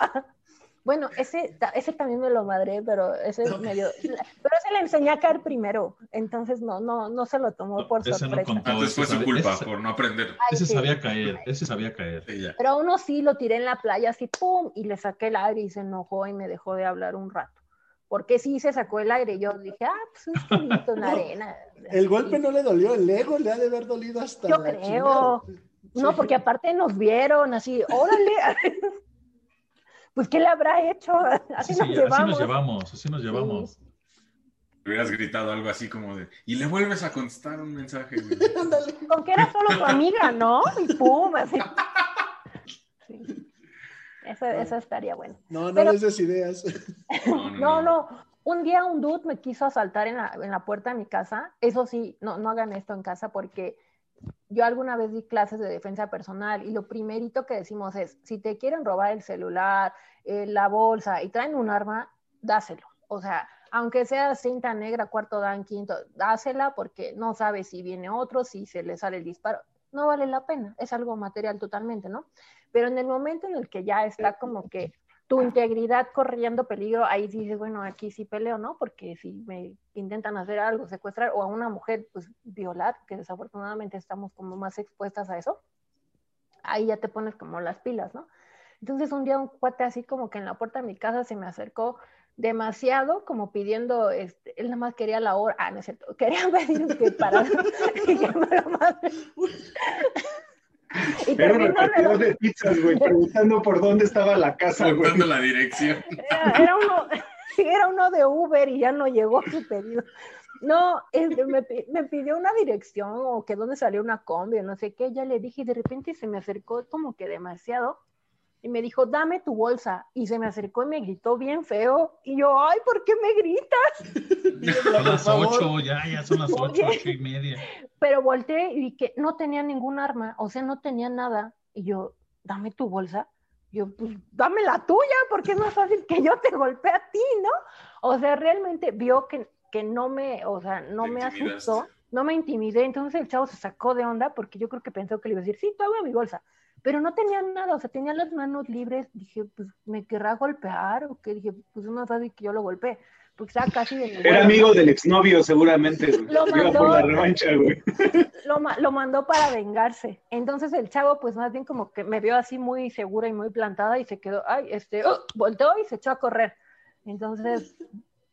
[0.84, 3.88] Bueno, ese, ese también me lo madré, pero ese es medio.
[4.02, 8.02] Pero se le enseñé a caer primero, entonces no, no, no se lo tomó por
[8.02, 8.52] ese sorpresa.
[8.52, 10.36] No entonces fue su culpa por no aprender.
[10.52, 12.26] ese sabía caer, ese sabía caer.
[12.26, 15.38] Pero a uno sí lo tiré en la playa, así pum, y le saqué el
[15.38, 17.62] aire y se enojó y me dejó de hablar un rato.
[18.10, 21.12] Porque sí se sacó el aire y yo dije, ah, pues es que en la
[21.12, 21.56] arena.
[21.90, 24.50] El golpe no le dolió, el ego le ha de haber dolido hasta.
[24.50, 25.44] Yo creo.
[25.96, 28.32] No, porque aparte nos vieron así, órale.
[30.14, 31.14] pues ¿qué le habrá hecho?
[31.56, 32.14] Así, nos, llevamos.
[32.14, 32.94] así nos llevamos.
[32.94, 33.80] Así nos llevamos,
[34.86, 38.18] Hubieras gritado algo así como de, y le vuelves a contestar un mensaje.
[39.08, 40.62] Con que era solo tu amiga, ¿no?
[40.86, 41.58] Y pum, así.
[44.26, 45.36] Eso, eso, estaría bueno.
[45.50, 46.64] No, no les des ideas.
[47.60, 48.08] No no,
[48.46, 51.54] Un día un dude me quiso asaltar en la, en la puerta de mi casa.
[51.60, 53.78] Eso sí, no, no hagan esto en casa porque
[54.54, 58.38] yo alguna vez di clases de defensa personal y lo primerito que decimos es, si
[58.38, 62.10] te quieren robar el celular, eh, la bolsa y traen un arma,
[62.42, 62.88] dáselo.
[63.08, 68.10] O sea, aunque sea cinta negra, cuarto dan, quinto, dásela porque no sabes si viene
[68.10, 69.60] otro, si se le sale el disparo.
[69.92, 72.26] No vale la pena, es algo material totalmente, ¿no?
[72.72, 74.94] Pero en el momento en el que ya está como que
[75.28, 78.78] tu integridad corriendo peligro, ahí dices, bueno, aquí sí peleo, ¿no?
[78.78, 83.98] Porque si me intentan hacer algo, secuestrar o a una mujer, pues violar, que desafortunadamente
[83.98, 85.62] estamos como más expuestas a eso,
[86.64, 88.28] ahí ya te pones como las pilas, ¿no?
[88.82, 91.36] Entonces un día un cuate así como que en la puerta de mi casa se
[91.36, 91.98] me acercó
[92.36, 96.50] demasiado como pidiendo, este, él nada más quería la hora, ah, no es cierto, quería
[96.50, 97.54] pedir que para que
[101.28, 105.18] y Era un de pizzas, güey, preguntando por dónde estaba la casa, güey.
[105.18, 106.04] la dirección.
[106.30, 107.08] Era, uno,
[107.58, 110.04] era uno de Uber y ya no llegó su pedido.
[110.62, 114.94] No, me, me, pidió una dirección o que dónde salió una combi o no sé
[114.94, 118.00] qué, ya le dije y de repente se me acercó como que demasiado
[118.64, 120.08] y me dijo, dame tu bolsa.
[120.14, 122.22] Y se me acercó y me gritó bien feo.
[122.24, 124.82] Y yo, ay, ¿por qué me gritas?
[124.84, 127.62] son las ocho, ya, ya son las ocho, ocho y media.
[128.00, 131.54] Pero volteé y vi que no tenía ningún arma, o sea, no tenía nada.
[131.74, 133.28] Y yo, dame tu bolsa.
[133.70, 137.20] Yo, pues, dame la tuya, porque es más fácil que yo te golpee a ti,
[137.42, 137.50] ¿no?
[138.02, 142.34] O sea, realmente vio que, que no me, o sea, no me asustó, no me
[142.34, 142.86] intimidé.
[142.86, 145.42] Entonces el chavo se sacó de onda porque yo creo que pensó que le iba
[145.42, 146.42] a decir, sí, toma mi bolsa
[146.84, 151.06] pero no tenía nada, o sea, tenía las manos libres, dije, pues me querrá golpear,
[151.06, 153.00] o qué, dije, pues es más fácil que yo lo golpee,
[153.38, 156.12] porque estaba casi de Era amigo del exnovio, seguramente.
[156.30, 157.82] Lo mandó, por la revancha, güey.
[158.46, 160.22] Lo, lo, mandó para vengarse.
[160.30, 163.50] Entonces el chavo, pues más bien como que me vio así muy segura y muy
[163.50, 166.54] plantada y se quedó, ay, este, oh, volteó y se echó a correr.
[167.06, 167.78] Entonces,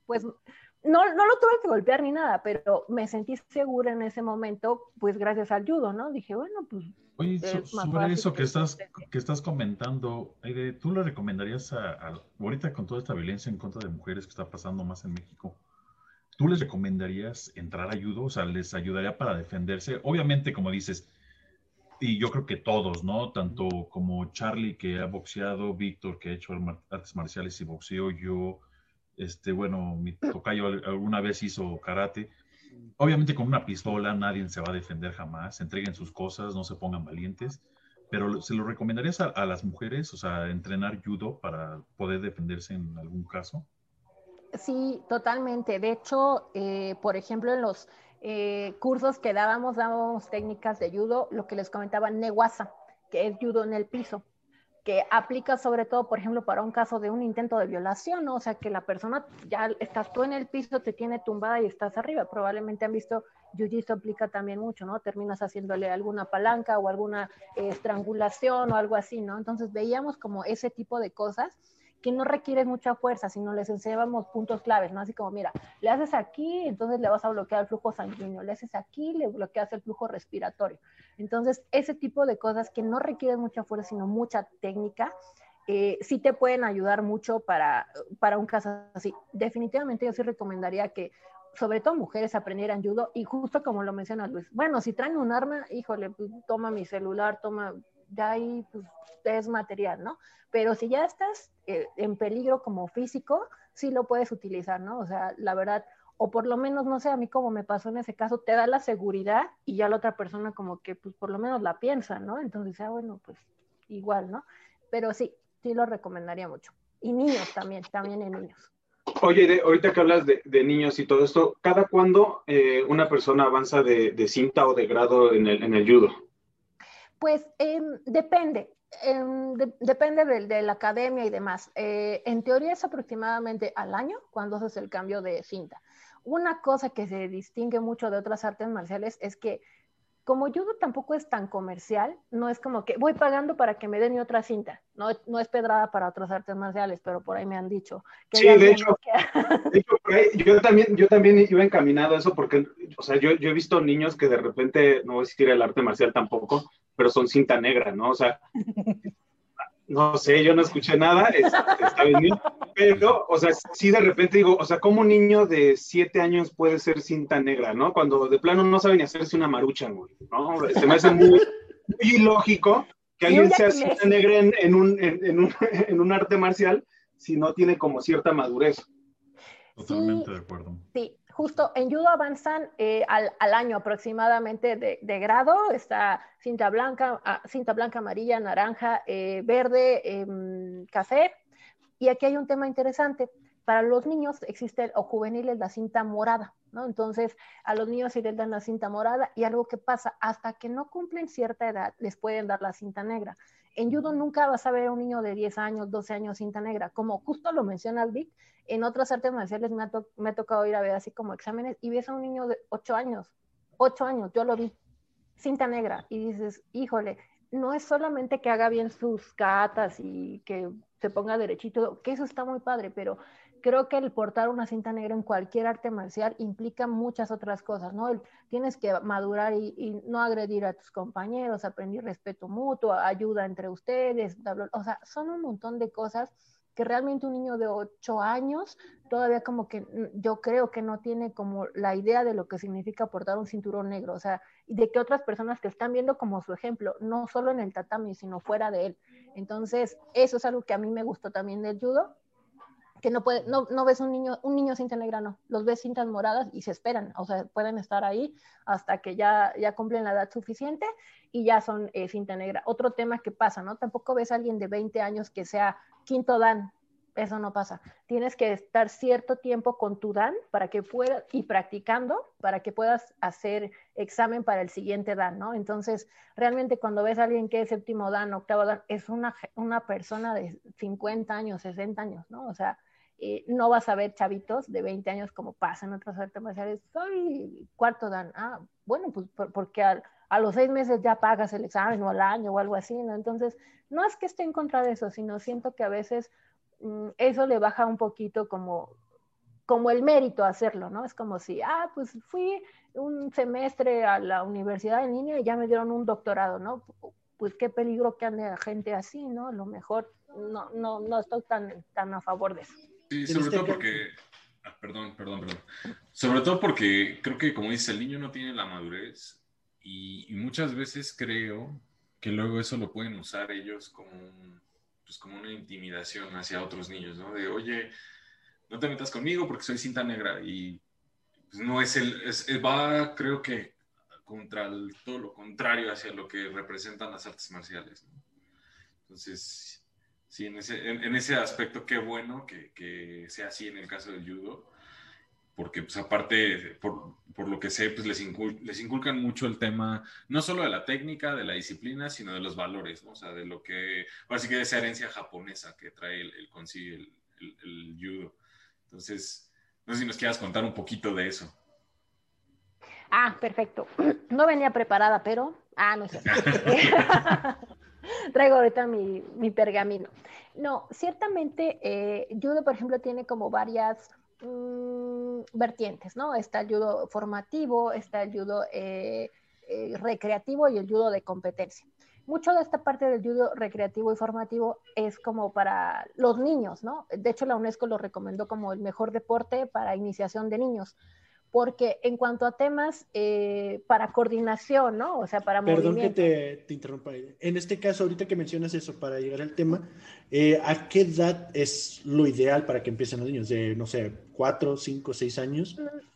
[0.06, 4.20] pues no, no lo tuve que golpear ni nada, pero me sentí segura en ese
[4.20, 6.10] momento, pues gracias al judo, ¿no?
[6.10, 6.84] Dije, bueno, pues...
[7.20, 8.78] Oye, sobre eso que, estás,
[9.10, 13.86] que estás comentando, Aide, ¿tú le recomendarías a, ahorita con toda esta violencia en contra
[13.86, 15.54] de mujeres que está pasando más en México,
[16.38, 18.22] ¿tú les recomendarías entrar a judo?
[18.22, 20.00] O sea, ¿les ayudaría para defenderse?
[20.02, 21.10] Obviamente, como dices,
[22.00, 23.32] y yo creo que todos, ¿no?
[23.32, 26.54] Tanto como Charlie que ha boxeado, Víctor que ha hecho
[26.88, 28.60] artes marciales y boxeo, yo
[29.18, 32.30] este, bueno, mi tocayo alguna vez hizo karate.
[32.96, 35.60] Obviamente con una pistola nadie se va a defender jamás.
[35.60, 37.62] Entreguen sus cosas, no se pongan valientes.
[38.10, 42.98] Pero ¿se lo recomendarías a, las mujeres, o sea, entrenar judo para poder defenderse en
[42.98, 43.64] algún caso?
[44.54, 45.78] Sí, totalmente.
[45.78, 47.88] De hecho, eh, por ejemplo, en los
[48.20, 52.74] eh, cursos que dábamos, dábamos técnicas de judo, lo que les comentaba, Newasa,
[53.12, 54.24] que es judo en el piso
[54.84, 58.36] que aplica sobre todo, por ejemplo, para un caso de un intento de violación, ¿no?
[58.36, 61.66] o sea, que la persona ya estás tú en el piso, te tiene tumbada y
[61.66, 62.30] estás arriba.
[62.30, 64.98] Probablemente han visto, Jiu-Jitsu aplica también mucho, ¿no?
[65.00, 69.36] Terminas haciéndole alguna palanca o alguna eh, estrangulación o algo así, ¿no?
[69.36, 71.58] Entonces veíamos como ese tipo de cosas
[72.02, 75.00] que no requiere mucha fuerza, sino les enseñábamos puntos claves, ¿no?
[75.00, 78.52] Así como, mira, le haces aquí, entonces le vas a bloquear el flujo sanguíneo, le
[78.52, 80.78] haces aquí, le bloqueas el flujo respiratorio.
[81.18, 85.12] Entonces, ese tipo de cosas que no requieren mucha fuerza, sino mucha técnica,
[85.66, 87.86] eh, sí te pueden ayudar mucho para,
[88.18, 89.14] para un caso así.
[89.32, 91.12] Definitivamente yo sí recomendaría que
[91.54, 95.32] sobre todo mujeres aprendieran judo y justo como lo menciona Luis, bueno, si traen un
[95.32, 97.74] arma, híjole, pues, toma mi celular, toma,
[98.10, 98.84] ya ahí pues,
[99.24, 100.18] es material, ¿no?
[100.50, 104.98] Pero si ya estás eh, en peligro como físico, sí lo puedes utilizar, ¿no?
[104.98, 105.84] O sea, la verdad,
[106.16, 108.52] o por lo menos, no sé, a mí como me pasó en ese caso, te
[108.52, 111.78] da la seguridad y ya la otra persona como que, pues por lo menos la
[111.78, 112.40] piensa, ¿no?
[112.40, 113.38] Entonces, ah, bueno, pues
[113.88, 114.44] igual, ¿no?
[114.90, 116.72] Pero sí, sí lo recomendaría mucho.
[117.00, 118.70] Y niños también, también en niños.
[119.22, 123.82] Oye, ahorita que hablas de, niños y todo esto, ¿cada cuándo eh, una persona avanza
[123.82, 126.29] de, cinta o de grado en el, en el judo?
[127.20, 128.70] Pues em, depende.
[129.02, 131.70] Em, depende de, la academia y demás.
[131.74, 135.80] Eh, en teoría es aproximadamente al año cuando haces el cambio de cinta.
[136.24, 139.60] Una cosa que se distingue mucho de otras artes marciales es que
[140.24, 143.98] como judo tampoco es tan comercial, no es como que voy pagando para que me
[143.98, 144.80] den mi otra cinta.
[144.94, 148.04] No, no es pedrada para otras artes marciales, pero por ahí me han dicho.
[148.30, 148.96] Que sí, de hecho,
[150.34, 153.80] yo, también, yo también iba encaminado a eso porque, o sea, yo, yo he visto
[153.80, 157.58] niños que de repente, no voy a decir el arte marcial tampoco, pero son cinta
[157.58, 158.10] negra, ¿no?
[158.10, 158.38] O sea,
[159.88, 162.38] no sé, yo no escuché nada, está bien,
[162.74, 166.52] pero, o sea, sí de repente digo, o sea, ¿cómo un niño de siete años
[166.54, 167.94] puede ser cinta negra, no?
[167.94, 170.58] Cuando de plano no sabe ni hacerse una marucha, güey, ¿no?
[170.78, 172.86] Se me hace muy, muy ilógico
[173.16, 176.84] que alguien sea cinta negra en, un, en, un, en un arte marcial
[177.16, 178.86] si no tiene como cierta madurez.
[179.86, 180.76] Totalmente de acuerdo.
[180.92, 187.42] Sí, justo en judo avanzan eh, al, año aproximadamente de, grado, está cinta blanca, ah,
[187.46, 191.32] cinta blanca, amarilla, naranja, eh, verde, em, café.
[191.98, 193.30] Y aquí hay un tema interesante.
[193.64, 196.86] Para los niños existe, o juveniles, la cinta morada, ¿no?
[196.86, 200.54] Entonces, a los niños se les dan la cinta morada y algo que pasa, hasta
[200.54, 203.36] que no cumplen cierta edad, les pueden dar la cinta negra.
[203.76, 206.60] En judo nunca vas a ver a un niño de 10 años, 12 años cinta
[206.60, 208.30] negra, como justo lo menciona Vic,
[208.66, 212.08] en otras artes marciales me ha, tocado ir a ver así como exámenes y ves
[212.08, 213.32] a un niño de 8 años,
[213.78, 214.72] 8 años, yo lo vi,
[215.36, 217.18] cinta negra, y dices, híjole,
[217.50, 222.24] no es solamente que haga bien sus catas y que se ponga derechito, que eso
[222.24, 223.18] está muy padre, pero
[223.60, 227.92] creo que el portar una cinta negra en cualquier arte marcial implica muchas otras cosas,
[227.92, 228.22] ¿no?
[228.48, 234.36] tienes que madurar y, no agredir a tus compañeros, aprender respeto mutuo, ayuda entre ustedes,
[234.72, 236.32] o sea, son un montón de cosas
[236.74, 238.78] que realmente un niño de 8 años
[239.10, 243.08] todavía como que yo creo que no tiene como la idea de lo que significa
[243.08, 246.40] portar un cinturón negro, o sea, y de que otras personas que están viendo como
[246.42, 248.98] su ejemplo, no solo en el tatami, sino fuera de él.
[249.34, 252.16] Entonces, eso es algo que a mí me gustó también del judo,
[253.00, 255.80] que no, puede, no, no, ves un niño, un niño cinta negra, no, los ves
[255.80, 258.34] cintas moradas y se esperan, o sea, pueden estar ahí
[258.66, 260.86] hasta que ya, ya cumplen la edad suficiente
[261.32, 262.62] y ya son eh, cinta negra.
[262.66, 263.76] Otro tema que pasa, ¿no?
[263.76, 266.72] Tampoco ves a alguien de 20 años que sea quinto dan
[267.16, 267.80] eso no pasa.
[268.06, 272.72] Tienes que estar cierto tiempo con tu Dan para que puedas, y practicando, para que
[272.72, 275.54] puedas hacer examen para el siguiente Dan, ¿no?
[275.54, 279.86] Entonces, realmente cuando ves a alguien que es séptimo Dan, octavo Dan, es una, una
[279.86, 282.48] persona de 50 años, 60 años, ¿no?
[282.48, 282.78] O sea,
[283.22, 286.80] eh, no vas a ver chavitos de 20 años como pasa en otras artes marciales,
[286.92, 291.64] soy cuarto Dan, ah, bueno, pues porque a, a los seis meses ya pagas el
[291.64, 293.14] examen o al año o algo así, ¿no?
[293.14, 293.58] Entonces,
[293.90, 296.30] no es que esté en contra de eso, sino siento que a veces
[296.80, 298.96] mm, eso le baja un poquito como,
[299.66, 301.04] como el mérito hacerlo, ¿no?
[301.04, 302.62] Es como si, ah, pues fui
[302.94, 306.84] un semestre a la universidad en línea y ya me dieron un doctorado, ¿no?
[307.36, 309.48] Pues qué peligro que ande gente así, ¿no?
[309.48, 312.74] A lo mejor no, no, no estoy tan, tan a favor de eso.
[313.10, 314.10] Sí, sobre este todo porque,
[314.62, 315.60] ah, perdón, perdón, perdón.
[316.12, 319.42] Sobre todo porque creo que, como dice, el niño no tiene la madurez
[319.82, 321.80] y, muchas veces creo
[322.20, 324.60] que luego eso lo pueden usar ellos como,
[325.04, 327.34] pues como una intimidación hacia otros niños, ¿no?
[327.34, 327.90] De, oye,
[328.68, 330.80] no te metas conmigo porque soy cinta negra y
[331.50, 333.74] pues, no es el, es, va creo que
[334.22, 334.70] contra
[335.04, 338.04] todo lo contrario hacia lo que representan las artes marciales.
[338.04, 338.22] ¿no?
[339.00, 339.79] Entonces,
[340.30, 344.12] sí, en ese, en, ese aspecto, qué bueno que, que, sea así en el caso
[344.12, 344.70] del judo,
[345.56, 348.20] porque pues aparte, por, por lo que sé, pues les,
[348.62, 352.40] les inculcan mucho el tema, no solo de la técnica, de la disciplina, sino de
[352.40, 353.10] los valores, ¿no?
[353.10, 356.48] O sea, de lo que, así que de esa herencia japonesa que trae el, el
[357.40, 358.34] el, el, judo.
[358.84, 359.52] Entonces,
[359.84, 361.52] no sé si nos quieras contar un poquito de eso.
[363.10, 363.86] Ah, perfecto.
[364.30, 365.58] No venía preparada, pero...
[365.76, 366.20] Ah, no sé.
[368.32, 370.08] Traigo ahorita mi, mi, pergamino.
[370.54, 374.10] No, ciertamente, eh, judo, por ejemplo, tiene como varias
[374.42, 376.34] mm, vertientes, ¿no?
[376.34, 379.30] Está el judo formativo, está el judo eh,
[379.68, 381.86] eh, recreativo y el judo de competencia.
[382.26, 387.06] Mucho de esta parte del judo recreativo y formativo es como para los niños, ¿no?
[387.10, 390.96] De hecho, la UNESCO lo recomendó como el mejor deporte para iniciación de niños
[391.50, 395.18] porque en cuanto a temas eh, para coordinación, ¿no?
[395.18, 397.12] O sea, para Perdón que te, te, interrumpa.
[397.40, 399.88] En este caso, ahorita que mencionas eso, para llegar al tema,
[400.30, 403.48] eh, ¿a qué edad es lo ideal para que empiecen los niños?
[403.48, 405.76] ¿De, no sé, cuatro, cinco, seis años?
[405.78, 406.06] Mm,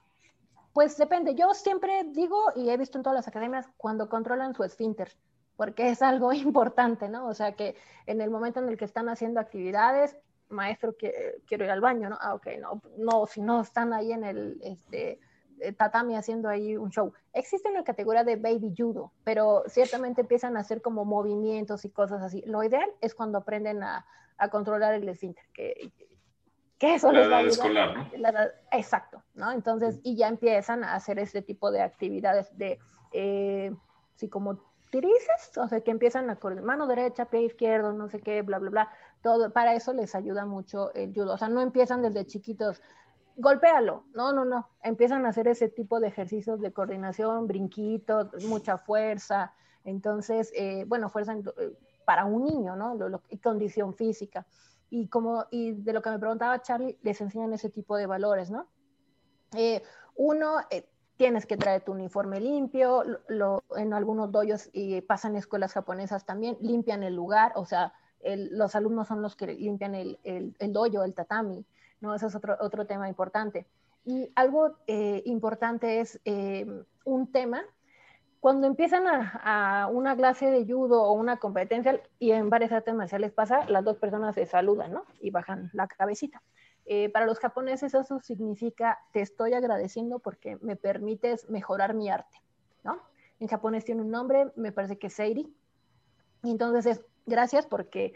[0.72, 1.34] pues depende.
[1.34, 5.10] Yo siempre digo, y he visto en todas las academias, cuando controlan su esfínter,
[5.56, 7.26] porque es algo importante, ¿no?
[7.26, 7.74] O sea, que
[8.06, 10.16] en el momento en el que están haciendo actividades,
[10.48, 12.18] maestro, que quiero ir al baño, ¿no?
[12.20, 15.20] Ah, ok, no, no, si no están ahí en el este,
[15.60, 17.12] eh, tatami haciendo ahí un show.
[17.32, 22.22] Existe una categoría de baby judo, pero ciertamente empiezan a hacer como movimientos y cosas
[22.22, 22.42] así.
[22.46, 24.06] Lo ideal es cuando aprenden a,
[24.38, 25.92] a controlar el esfínter, que,
[26.78, 28.08] que eso la edad escolar, ¿no?
[28.72, 29.52] exacto, ¿no?
[29.52, 32.78] Entonces, y ya empiezan a hacer este tipo de actividades de,
[33.12, 33.72] eh,
[34.16, 38.20] sí, como tirices, o sea, que empiezan a correr mano derecha, pie izquierdo, no sé
[38.20, 38.92] qué, bla, bla, bla,
[39.24, 42.82] todo, para eso les ayuda mucho el judo, o sea, no empiezan desde chiquitos,
[43.36, 48.76] golpéalo, no, no, no, empiezan a hacer ese tipo de ejercicios de coordinación, brinquitos, mucha
[48.76, 51.72] fuerza, entonces, eh, bueno, fuerza eh,
[52.04, 52.94] para un niño, ¿no?
[52.96, 54.46] Lo, y condición física.
[54.90, 58.50] Y como, y de lo que me preguntaba Charlie, les enseñan ese tipo de valores,
[58.50, 58.68] ¿no?
[59.56, 59.82] Eh,
[60.16, 60.58] uno,
[61.16, 66.58] tienes que traer tu uniforme limpio, lo, en algunos doyos y pasan escuelas japonesas también,
[66.60, 71.04] limpian el lugar, o sea, los alumnos son los que limpian el, el, el, doyo,
[71.04, 71.64] el tatami,
[72.00, 72.14] ¿no?
[72.14, 73.66] Ese es otro, otro tema importante.
[74.04, 76.66] Y algo eh, importante es eh,
[77.04, 77.62] un tema,
[78.40, 82.94] cuando empiezan a, a, una clase de judo o una competencia, y en varias artes
[82.94, 85.04] marciales pasa, las dos personas se saludan, ¿no?
[85.20, 86.42] Y bajan la cabecita.
[86.86, 92.42] Eh, para los japoneses eso significa te estoy agradeciendo porque me permites mejorar mi arte,
[92.82, 93.00] ¿no?
[93.40, 95.54] En japonés tiene un nombre, me parece que es Seiri.
[96.42, 98.14] Y entonces es gracias porque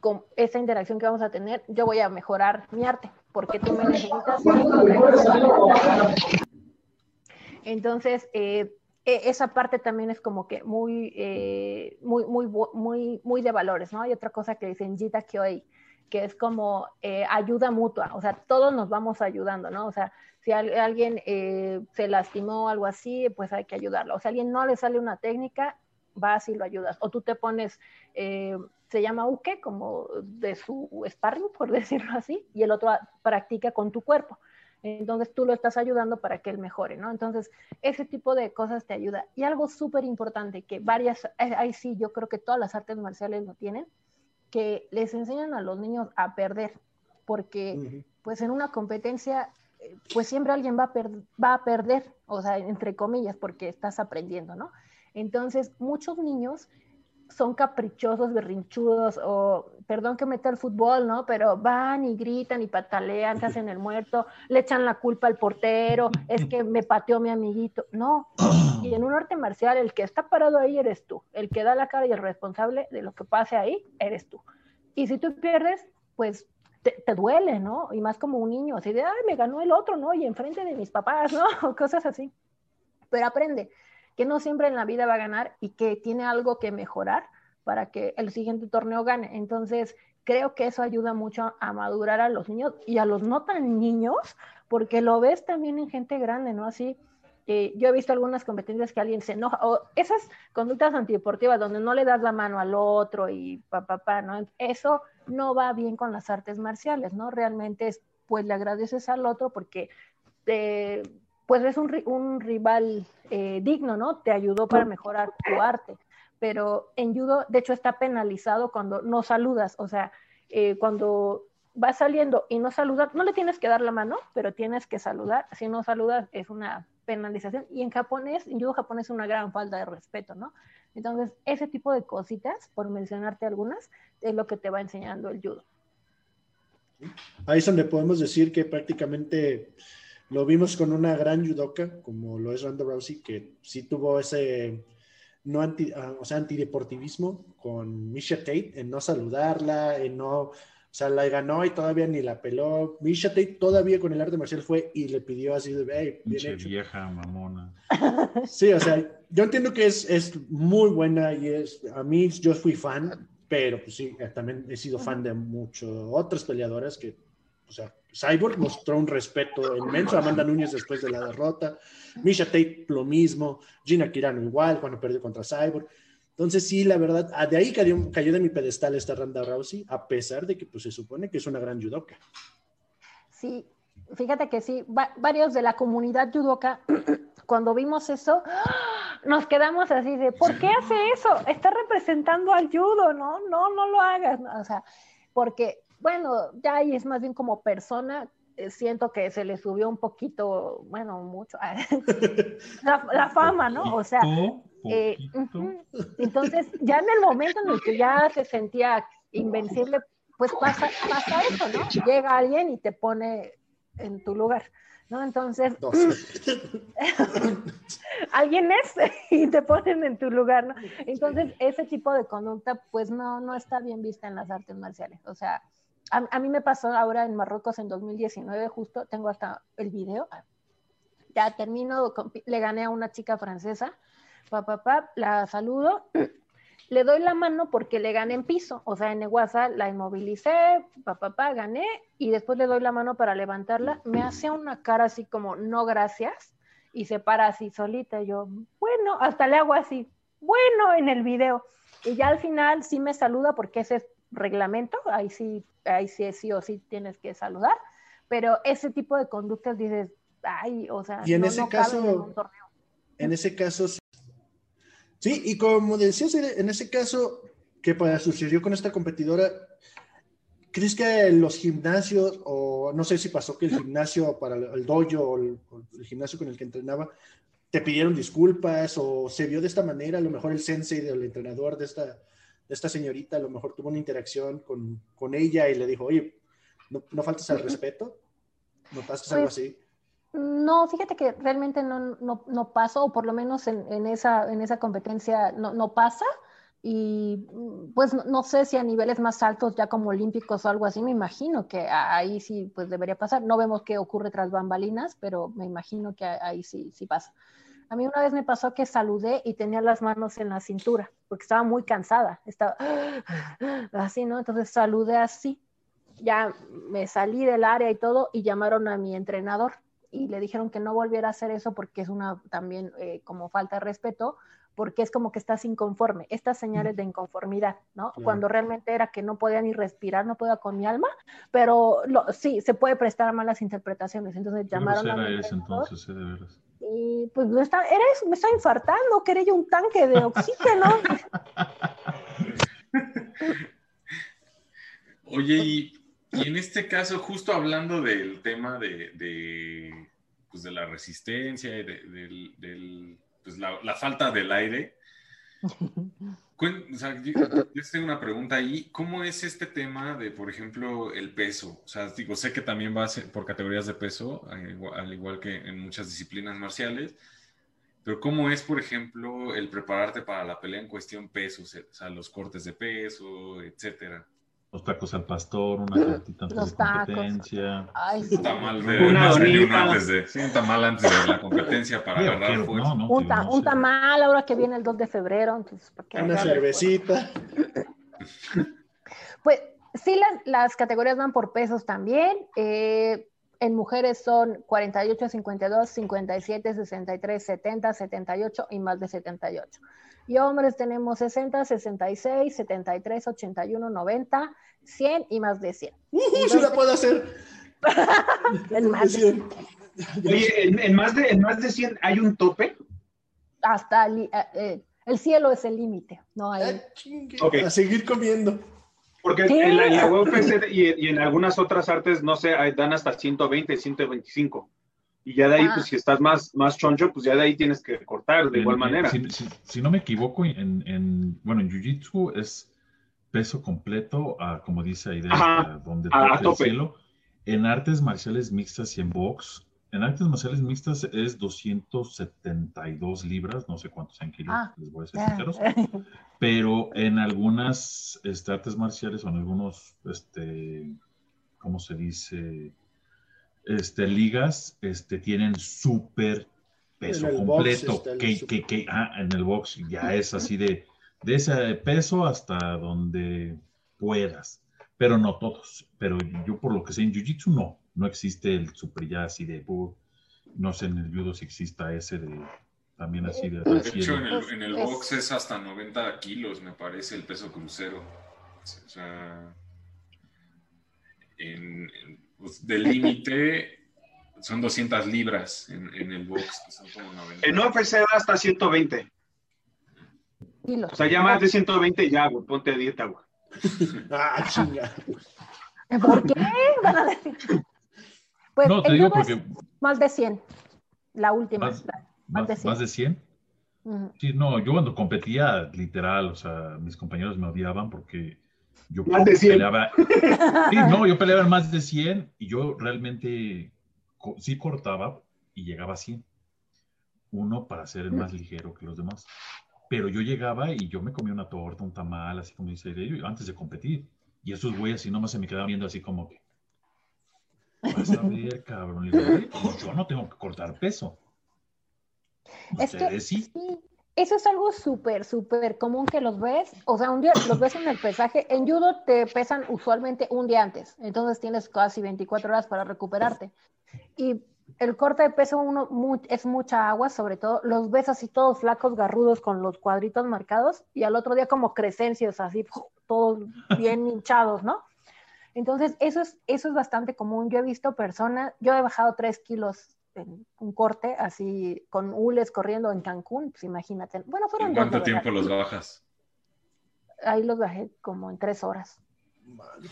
[0.00, 3.72] con esta interacción que vamos a tener, yo voy a mejorar mi arte, porque tú
[3.72, 4.42] me necesitas.
[7.64, 8.72] Entonces, eh,
[9.04, 13.92] e, esa parte también es como que muy, eh, muy, muy, muy, muy de valores,
[13.92, 14.02] ¿no?
[14.02, 15.64] Hay otra cosa que dicen Jita Kyoi,
[16.08, 19.86] que es como eh, ayuda mutua, o sea, todos nos vamos ayudando, ¿no?
[19.86, 24.14] O sea, si alguien eh, se lastimó o algo así, pues hay que ayudarlo.
[24.14, 25.76] O sea, alguien no le sale una técnica,
[26.18, 26.96] vas y lo ayudas.
[27.00, 27.80] O tú te pones,
[28.14, 28.56] eh,
[28.88, 32.90] se llama uke, como de su sparring, por decirlo así, y el otro
[33.22, 34.38] practica con tu cuerpo.
[34.82, 37.10] Entonces tú lo estás ayudando para que él mejore, ¿no?
[37.10, 37.50] Entonces,
[37.82, 39.26] ese tipo de cosas te ayuda.
[39.34, 43.44] Y algo súper importante, que varias, ahí sí, yo creo que todas las artes marciales
[43.44, 43.86] lo tienen,
[44.50, 46.72] que les enseñan a los niños a perder,
[47.26, 49.50] porque pues en una competencia,
[49.80, 50.92] eh, pues siempre alguien va a,
[51.42, 54.70] va a perder, o sea, entre comillas, porque estás aprendiendo, ¿no?
[55.20, 56.68] Entonces, muchos niños
[57.28, 61.26] son caprichosos, berrinchudos, o perdón que meta el fútbol, ¿no?
[61.26, 65.36] Pero van y gritan y patalean, se hacen el muerto, le echan la culpa al
[65.36, 67.84] portero, es que me pateó mi amiguito.
[67.92, 68.28] No.
[68.82, 71.22] Y en un arte marcial, el que está parado ahí eres tú.
[71.32, 74.40] El que da la cara y el responsable de lo que pase ahí eres tú.
[74.94, 76.46] Y si tú pierdes, pues
[76.82, 77.88] te, duele, ¿no?
[77.92, 80.14] Y más como un niño, así de, ay, me ganó el otro, ¿no?
[80.14, 81.44] Y enfrente de mis papás, ¿no?
[81.76, 82.32] Cosas así.
[83.10, 83.70] Pero aprende
[84.18, 87.28] que no siempre en la vida va a ganar y que tiene algo que mejorar
[87.62, 89.36] para que el siguiente torneo gane.
[89.36, 89.94] Entonces,
[90.24, 93.78] creo que eso ayuda mucho a madurar a los niños y a los no tan
[93.78, 94.16] niños,
[94.66, 96.64] porque lo ves también en gente grande, ¿no?
[96.64, 96.96] Así,
[97.46, 101.78] eh, yo he visto algunas competencias que alguien se enoja, o esas conductas antideportivas donde
[101.78, 104.48] no le das la mano al otro y papá, pa, ¿no?
[104.58, 107.30] Eso no va bien con las artes marciales, ¿no?
[107.30, 109.90] Realmente es, pues le agradeces al otro porque
[110.42, 111.04] te
[111.48, 114.18] pues es un, un rival eh, digno, ¿no?
[114.18, 115.96] Te ayudó para mejorar tu arte.
[116.38, 119.74] Pero en judo, de hecho, está penalizado cuando no saludas.
[119.78, 120.12] O sea,
[120.50, 124.52] eh, cuando vas saliendo y no saludas, no le tienes que dar la mano, pero
[124.52, 125.46] tienes que saludar.
[125.56, 127.64] Si no saludas, es una penalización.
[127.70, 130.52] Y en japonés, en judo japonés es una gran falta de respeto, ¿no?
[130.94, 133.90] Entonces, ese tipo de cositas, por mencionarte algunas,
[134.20, 135.64] es lo que te va enseñando el judo.
[137.46, 139.72] Ahí es donde podemos decir que prácticamente
[140.30, 144.84] lo vimos con una gran judoka, como lo es Ronda Rousey, que sí tuvo ese
[145.44, 150.54] no anti, ah, o sea, antideportivismo con Misha Tate, en no saludarla, en no, o
[150.90, 152.98] sea, la ganó y todavía ni la peló.
[153.00, 156.56] Misha Tate todavía con el arte marcial fue y le pidió así de, hey, bien
[156.58, 157.74] vieja mamona.
[158.46, 162.54] Sí, o sea, yo entiendo que es, es muy buena y es, a mí yo
[162.54, 167.16] fui fan, pero pues sí, también he sido fan de muchas otras peleadoras que,
[167.66, 170.18] o sea, Cyborg mostró un respeto inmenso.
[170.18, 171.78] Amanda Núñez después de la derrota.
[172.22, 173.60] Misha Tate lo mismo.
[173.84, 175.86] Gina Kirano igual cuando perdió contra Cyborg.
[176.30, 179.84] Entonces sí, la verdad, ah, de ahí cayó, cayó de mi pedestal esta Randa Rousey,
[179.88, 182.16] a pesar de que pues, se supone que es una gran judoka.
[183.28, 183.66] Sí,
[184.14, 186.80] fíjate que sí, varios de la comunidad judoka,
[187.46, 188.44] cuando vimos eso,
[189.24, 191.28] nos quedamos así de, ¿por qué hace eso?
[191.48, 193.40] Está representando al judo, ¿no?
[193.48, 194.38] No, no lo hagas.
[194.60, 194.84] O sea,
[195.32, 199.88] porque bueno, ya ahí es más bien como persona, eh, siento que se le subió
[199.88, 201.58] un poquito, bueno, mucho,
[202.82, 203.94] la, fama, ¿no?
[203.94, 204.20] O sea,
[204.84, 205.16] eh,
[206.18, 210.00] entonces ya en el momento en el que ya se sentía invencible,
[210.36, 211.88] pues pasa, pasa eso, ¿no?
[212.04, 213.52] Llega alguien y te pone
[213.98, 214.64] en tu lugar.
[215.08, 215.22] ¿no?
[215.22, 215.74] Entonces,
[218.32, 218.94] alguien es
[219.30, 220.74] y te ponen en tu lugar, ¿no?
[221.06, 225.20] Entonces, ese tipo de conducta, pues no, no está bien vista en las artes marciales.
[225.26, 225.62] O sea,
[226.10, 230.28] a, mí me pasó ahora en Marruecos en 2019, justo, tengo hasta el video.
[231.34, 232.14] Ya termino,
[232.46, 233.92] le gané a una chica francesa,
[234.50, 236.08] papá, la saludo,
[236.88, 240.84] le doy la mano porque le gané en piso, o sea, en Eguasa la inmovilicé,
[241.04, 241.86] papá, gané,
[242.16, 245.84] y después le doy la mano para levantarla, me hace una cara así como, no
[245.84, 246.54] gracias,
[246.92, 248.48] y se para así solita, yo,
[248.80, 251.64] bueno, hasta le hago así, bueno, en el video.
[252.04, 256.30] Y ya al final sí me saluda porque ese es reglamento, ahí sí ahí sí,
[256.32, 257.76] sí o sí tienes que saludar,
[258.28, 260.10] pero ese tipo de conductas dices,
[260.42, 262.34] ay, o sea, y en ese caso,
[263.18, 263.88] en, ese caso,
[265.18, 267.42] sí, y como decías, en ese caso,
[267.82, 269.50] ¿qué sucedió con esta competidora?
[270.70, 275.20] ¿Crees que los gimnasios, o no sé si pasó que el gimnasio para el dojo
[275.20, 275.58] o el,
[276.04, 277.08] gimnasio con el que entrenaba,
[277.70, 280.18] te pidieron disculpas o se vio de esta manera?
[280.18, 282.18] A lo mejor el sensei del entrenador de esta,
[282.68, 286.40] esta señorita a lo mejor tuvo una interacción con, con ella y le dijo, oye,
[286.90, 288.18] no, no faltas al respeto,
[288.92, 289.78] ¿notaste algo pues, así?
[290.32, 294.52] No, fíjate que realmente no, no, no pasó, o por lo menos en, en, esa,
[294.52, 296.26] en esa competencia no, no pasa.
[296.80, 297.44] Y
[297.94, 301.10] pues no sé si a niveles más altos, ya como olímpicos o algo así, me
[301.10, 303.42] imagino que ahí sí pues debería pasar.
[303.42, 307.32] No vemos qué ocurre tras bambalinas, pero me imagino que ahí sí, sí pasa.
[307.90, 311.10] A mí una vez me pasó que saludé y tenía las manos en la cintura,
[311.28, 312.76] porque estaba muy cansada, estaba
[313.92, 314.38] así, ¿no?
[314.38, 315.60] Entonces saludé así,
[316.20, 316.52] ya
[316.90, 319.74] me salí del área y todo y llamaron a mi entrenador
[320.10, 323.48] y le dijeron que no volviera a hacer eso porque es una también eh, como
[323.48, 324.36] falta de respeto,
[324.74, 328.12] porque es como que estás inconforme, estas señales de inconformidad, ¿no?
[328.22, 331.08] Cuando realmente era que no podía ni respirar, no podía con mi alma,
[331.50, 335.86] pero sí, se puede prestar a malas interpretaciones, entonces llamaron a mi entrenador.
[335.90, 340.18] Entonces, veras y pues me está, eres, me está infartando, quería yo un tanque de
[340.18, 341.00] oxígeno.
[345.24, 345.92] Oye, y,
[346.32, 350.08] en este caso, justo hablando del tema de, de,
[350.50, 354.96] pues de la resistencia y de, pues la, falta del aire,
[356.60, 358.88] yo, tengo una pregunta ahí.
[358.90, 361.80] ¿Cómo es este tema de, por ejemplo, el peso?
[361.84, 365.78] O sea, digo, sé que también va por categorías de peso, al igual que en
[365.78, 367.14] muchas disciplinas marciales,
[368.04, 371.74] pero ¿cómo es, por ejemplo, el prepararte para la pelea en cuestión pesos?
[371.74, 374.26] O sea, los cortes de peso, etcétera
[374.70, 377.88] los tacos al pastor, una tortita antes de competencia.
[377.94, 378.36] Ay, sí.
[378.36, 379.30] Un tamal de una
[379.82, 383.48] antes de, sí, un tamal antes de la competencia para agarrar fuerza.
[383.48, 387.30] un, tamal ahora que viene el 2 de febrero, entonces una cervecita.
[389.42, 389.62] Pues
[389.94, 392.36] sí, las, las, categorías van por pesos también.
[392.56, 393.28] Eh,
[393.60, 399.80] en mujeres son 48, 52, 57, 63, 70, 78 y más de 78.
[400.28, 405.94] Y hombres tenemos 60, 66, 73, 81, 90, 100 y más de 100.
[406.10, 407.24] Uh, ¡Sí la puedo hacer!
[408.70, 409.44] en más de 100.
[410.24, 412.76] Oye, en, más de, en más de 100 hay un tope.
[413.62, 416.20] Hasta el, eh, eh, el cielo es el límite.
[416.34, 416.62] No hay...
[416.62, 417.62] Ah, okay.
[417.62, 418.60] A seguir comiendo.
[419.28, 422.92] Porque en la, en la UFC y, y, en algunas otras artes, no sé, dan
[422.92, 424.70] hasta 120, 125.
[425.24, 427.82] Y ya de ahí, pues si estás más, más choncho, pues ya de ahí tienes
[427.82, 429.10] que cortar de igual manera.
[429.62, 432.72] Si, no me equivoco, en, en bueno, en Jiu-Jitsu es
[433.30, 436.64] peso completo, a, como dice ahí, donde a, tope.
[436.64, 436.94] el cielo.
[437.44, 443.78] En artes marciales mixtas y en box, en artes marciales mixtas es 272 libras, no
[443.78, 445.58] sé cuántos sean kilos, ah, les voy a ser sinceros.
[446.38, 450.92] Pero en algunas este, artes marciales o en algunos, este,
[451.58, 452.72] ¿cómo se dice?
[453.68, 456.48] este, ligas este, tienen súper
[456.98, 460.84] peso completo, que, que, que ah, en el box ya es así de,
[461.22, 463.56] de ese peso hasta donde
[463.98, 464.62] puedas,
[464.96, 465.86] pero no todos.
[465.98, 469.44] Pero yo por lo que sé en Jiu-Jitsu no, no existe el super ya así
[469.44, 469.64] de,
[470.54, 472.46] no sé en el judo si exista ese de,
[472.96, 473.60] también así de...
[473.60, 477.50] De hecho, en el, en el box es hasta 90 kilos, me parece, el peso
[477.50, 478.02] crucero.
[478.62, 479.52] O sea,
[481.38, 481.90] en
[482.38, 483.78] pues, del límite
[484.40, 486.62] son 200 libras en, en el box.
[486.70, 487.48] Son como 90.
[487.48, 489.10] En UFC da hasta 120.
[490.84, 493.24] O sea, ya más de 120 ya, güey, ponte a dieta, güey.
[494.12, 494.94] ah, chinga.
[496.00, 496.34] ¿Por qué?
[496.82, 497.62] Van a decir.
[498.58, 499.40] Pues, no, te digo porque...
[499.78, 500.40] Más de 100.
[501.14, 501.66] La última.
[501.66, 501.86] Más,
[502.26, 502.68] más, de 100.
[502.68, 503.22] ¿Más de 100?
[504.18, 508.36] Sí, no, yo cuando competía, literal, o sea, mis compañeros me odiaban porque
[508.88, 509.52] yo más de 100.
[509.52, 509.92] peleaba.
[510.70, 513.70] Sí, no, yo peleaba en más de 100 y yo realmente
[514.38, 515.20] sí cortaba
[515.54, 516.24] y llegaba a 100.
[517.30, 519.24] Uno para ser el más ligero que los demás.
[519.88, 523.22] Pero yo llegaba y yo me comía una torta, un tamal, así como dice ellos,
[523.22, 524.08] antes de competir.
[524.42, 526.40] Y esos güeyes así nomás se me quedaban viendo así como que.
[527.82, 529.06] Vas a ver, cabrón.
[529.06, 531.16] Y pues yo no tengo que cortar peso.
[532.78, 533.50] Ustedes sí
[534.18, 537.76] eso es algo súper, súper común que los ves, o sea, un día los ves
[537.76, 542.50] en el pesaje, en judo te pesan usualmente un día antes, entonces tienes casi 24
[542.50, 543.52] horas para recuperarte.
[544.16, 544.42] Y
[544.80, 545.88] el corte de peso uno
[546.28, 550.82] es mucha agua, sobre todo, los ves así todos flacos, garrudos, con los cuadritos marcados,
[550.94, 552.66] y al otro día como crecencios, así,
[553.06, 553.44] todos
[553.78, 554.82] bien hinchados, ¿no?
[555.54, 557.50] Entonces, eso es, eso es bastante común.
[557.50, 559.98] Yo he visto personas, yo he bajado 3 kilos
[560.58, 564.22] un corte así con hules corriendo en Cancún, pues imagínate.
[564.26, 566.02] Bueno, fueron ¿En cuánto tiempo los bajas?
[567.22, 569.00] Ahí los bajé como en tres horas.
[569.44, 569.88] Madre.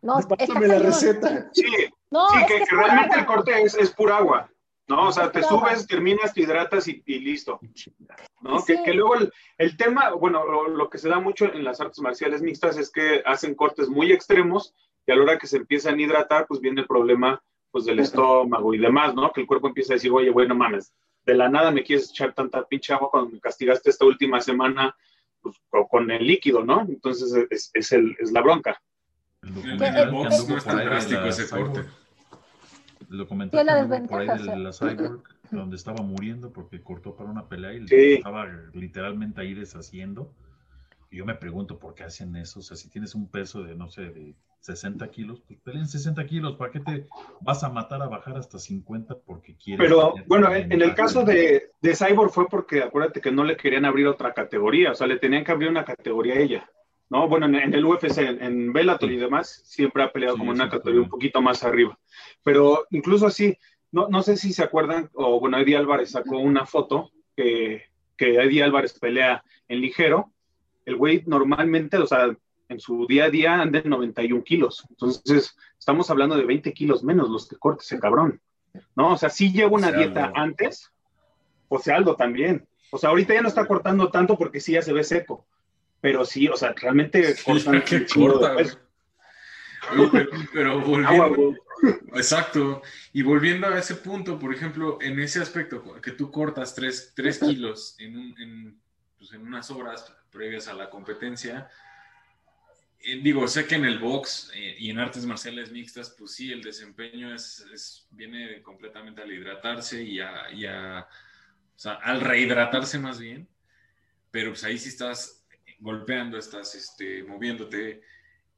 [0.00, 1.48] No, Pásame la receta.
[1.52, 1.64] Sí,
[2.10, 4.50] no, sí que, realmente el corte es, es pura agua.
[4.88, 5.08] ¿No?
[5.08, 7.60] O sea, te subes, terminas, te hidratas y, listo.
[8.40, 8.64] ¿no?
[8.64, 11.80] Que, que, luego el, el tema, bueno, lo, lo, que se da mucho en las
[11.80, 14.74] artes marciales mixtas es que hacen cortes muy extremos
[15.06, 18.00] y a la hora que se empiezan a hidratar, pues viene el problema pues del
[18.00, 19.32] estómago y demás, ¿no?
[19.32, 20.92] Que el cuerpo empieza a decir, oye, bueno, mames,
[21.24, 24.94] de la nada me quieres echar tanta pinche agua cuando me castigaste esta última semana
[25.40, 25.56] pues,
[25.90, 26.82] con el líquido, ¿no?
[26.82, 28.80] Entonces es, es, el, es la bronca.
[29.42, 31.84] El box no es tan drástico ese corte.
[33.12, 33.58] Lo comenté
[34.08, 38.14] por ahí de la Cyborg, donde estaba muriendo porque cortó para una pelea y sí.
[38.14, 40.32] estaba literalmente ahí deshaciendo.
[41.10, 42.60] Y yo me pregunto por qué hacen eso.
[42.60, 46.24] O sea, si tienes un peso de, no sé, de 60 kilos, pues peleen 60
[46.24, 46.56] kilos.
[46.56, 47.06] ¿Para qué te
[47.42, 49.86] vas a matar a bajar hasta 50 porque quieres?
[49.86, 53.84] Pero bueno, en, el caso de, de, Cyborg fue porque acuérdate que no le querían
[53.84, 54.92] abrir otra categoría.
[54.92, 56.70] O sea, le tenían que abrir una categoría a ella.
[57.12, 57.28] ¿No?
[57.28, 61.02] Bueno, en, el UFC, en, Bellator y demás, siempre ha peleado sí, como una categoría
[61.02, 61.98] un poquito más arriba.
[62.42, 63.58] Pero incluso así,
[63.90, 67.82] no, no sé si se acuerdan, o bueno, Eddie Álvarez sacó una foto que,
[68.16, 70.32] que Eddie Álvarez pelea en ligero
[70.86, 72.34] el güey normalmente, o sea,
[72.68, 74.86] en su día a día anda en 91 kilos.
[74.88, 78.40] Entonces, estamos hablando de 20 kilos menos los que corte ese cabrón.
[78.96, 79.12] ¿No?
[79.12, 80.90] O sea, sí lleva una dieta antes,
[81.68, 82.66] José Aldo también.
[82.90, 85.44] O sea, ahorita ya no está cortando tanto porque sí ya se ve seco.
[86.02, 88.56] Pero sí, o sea, realmente corta que corta.
[89.94, 91.54] pero, pero, volviendo,
[92.14, 92.82] exacto.
[93.12, 97.96] Y volviendo a ese punto, por ejemplo, en ese aspecto, que tú cortas 3, kilos
[98.00, 98.80] en, en,
[99.16, 101.70] pues en, unas horas previas a la competencia,
[103.04, 106.52] eh, digo, sé que en el box eh, y en artes marciales mixtas, pues sí,
[106.52, 111.06] el desempeño es, viene completamente al hidratarse y a, y a
[111.74, 113.48] o sea, al rehidratarse más bien,
[114.32, 115.41] pero pues ahí sí estás
[115.82, 118.00] golpeando, estás este, moviéndote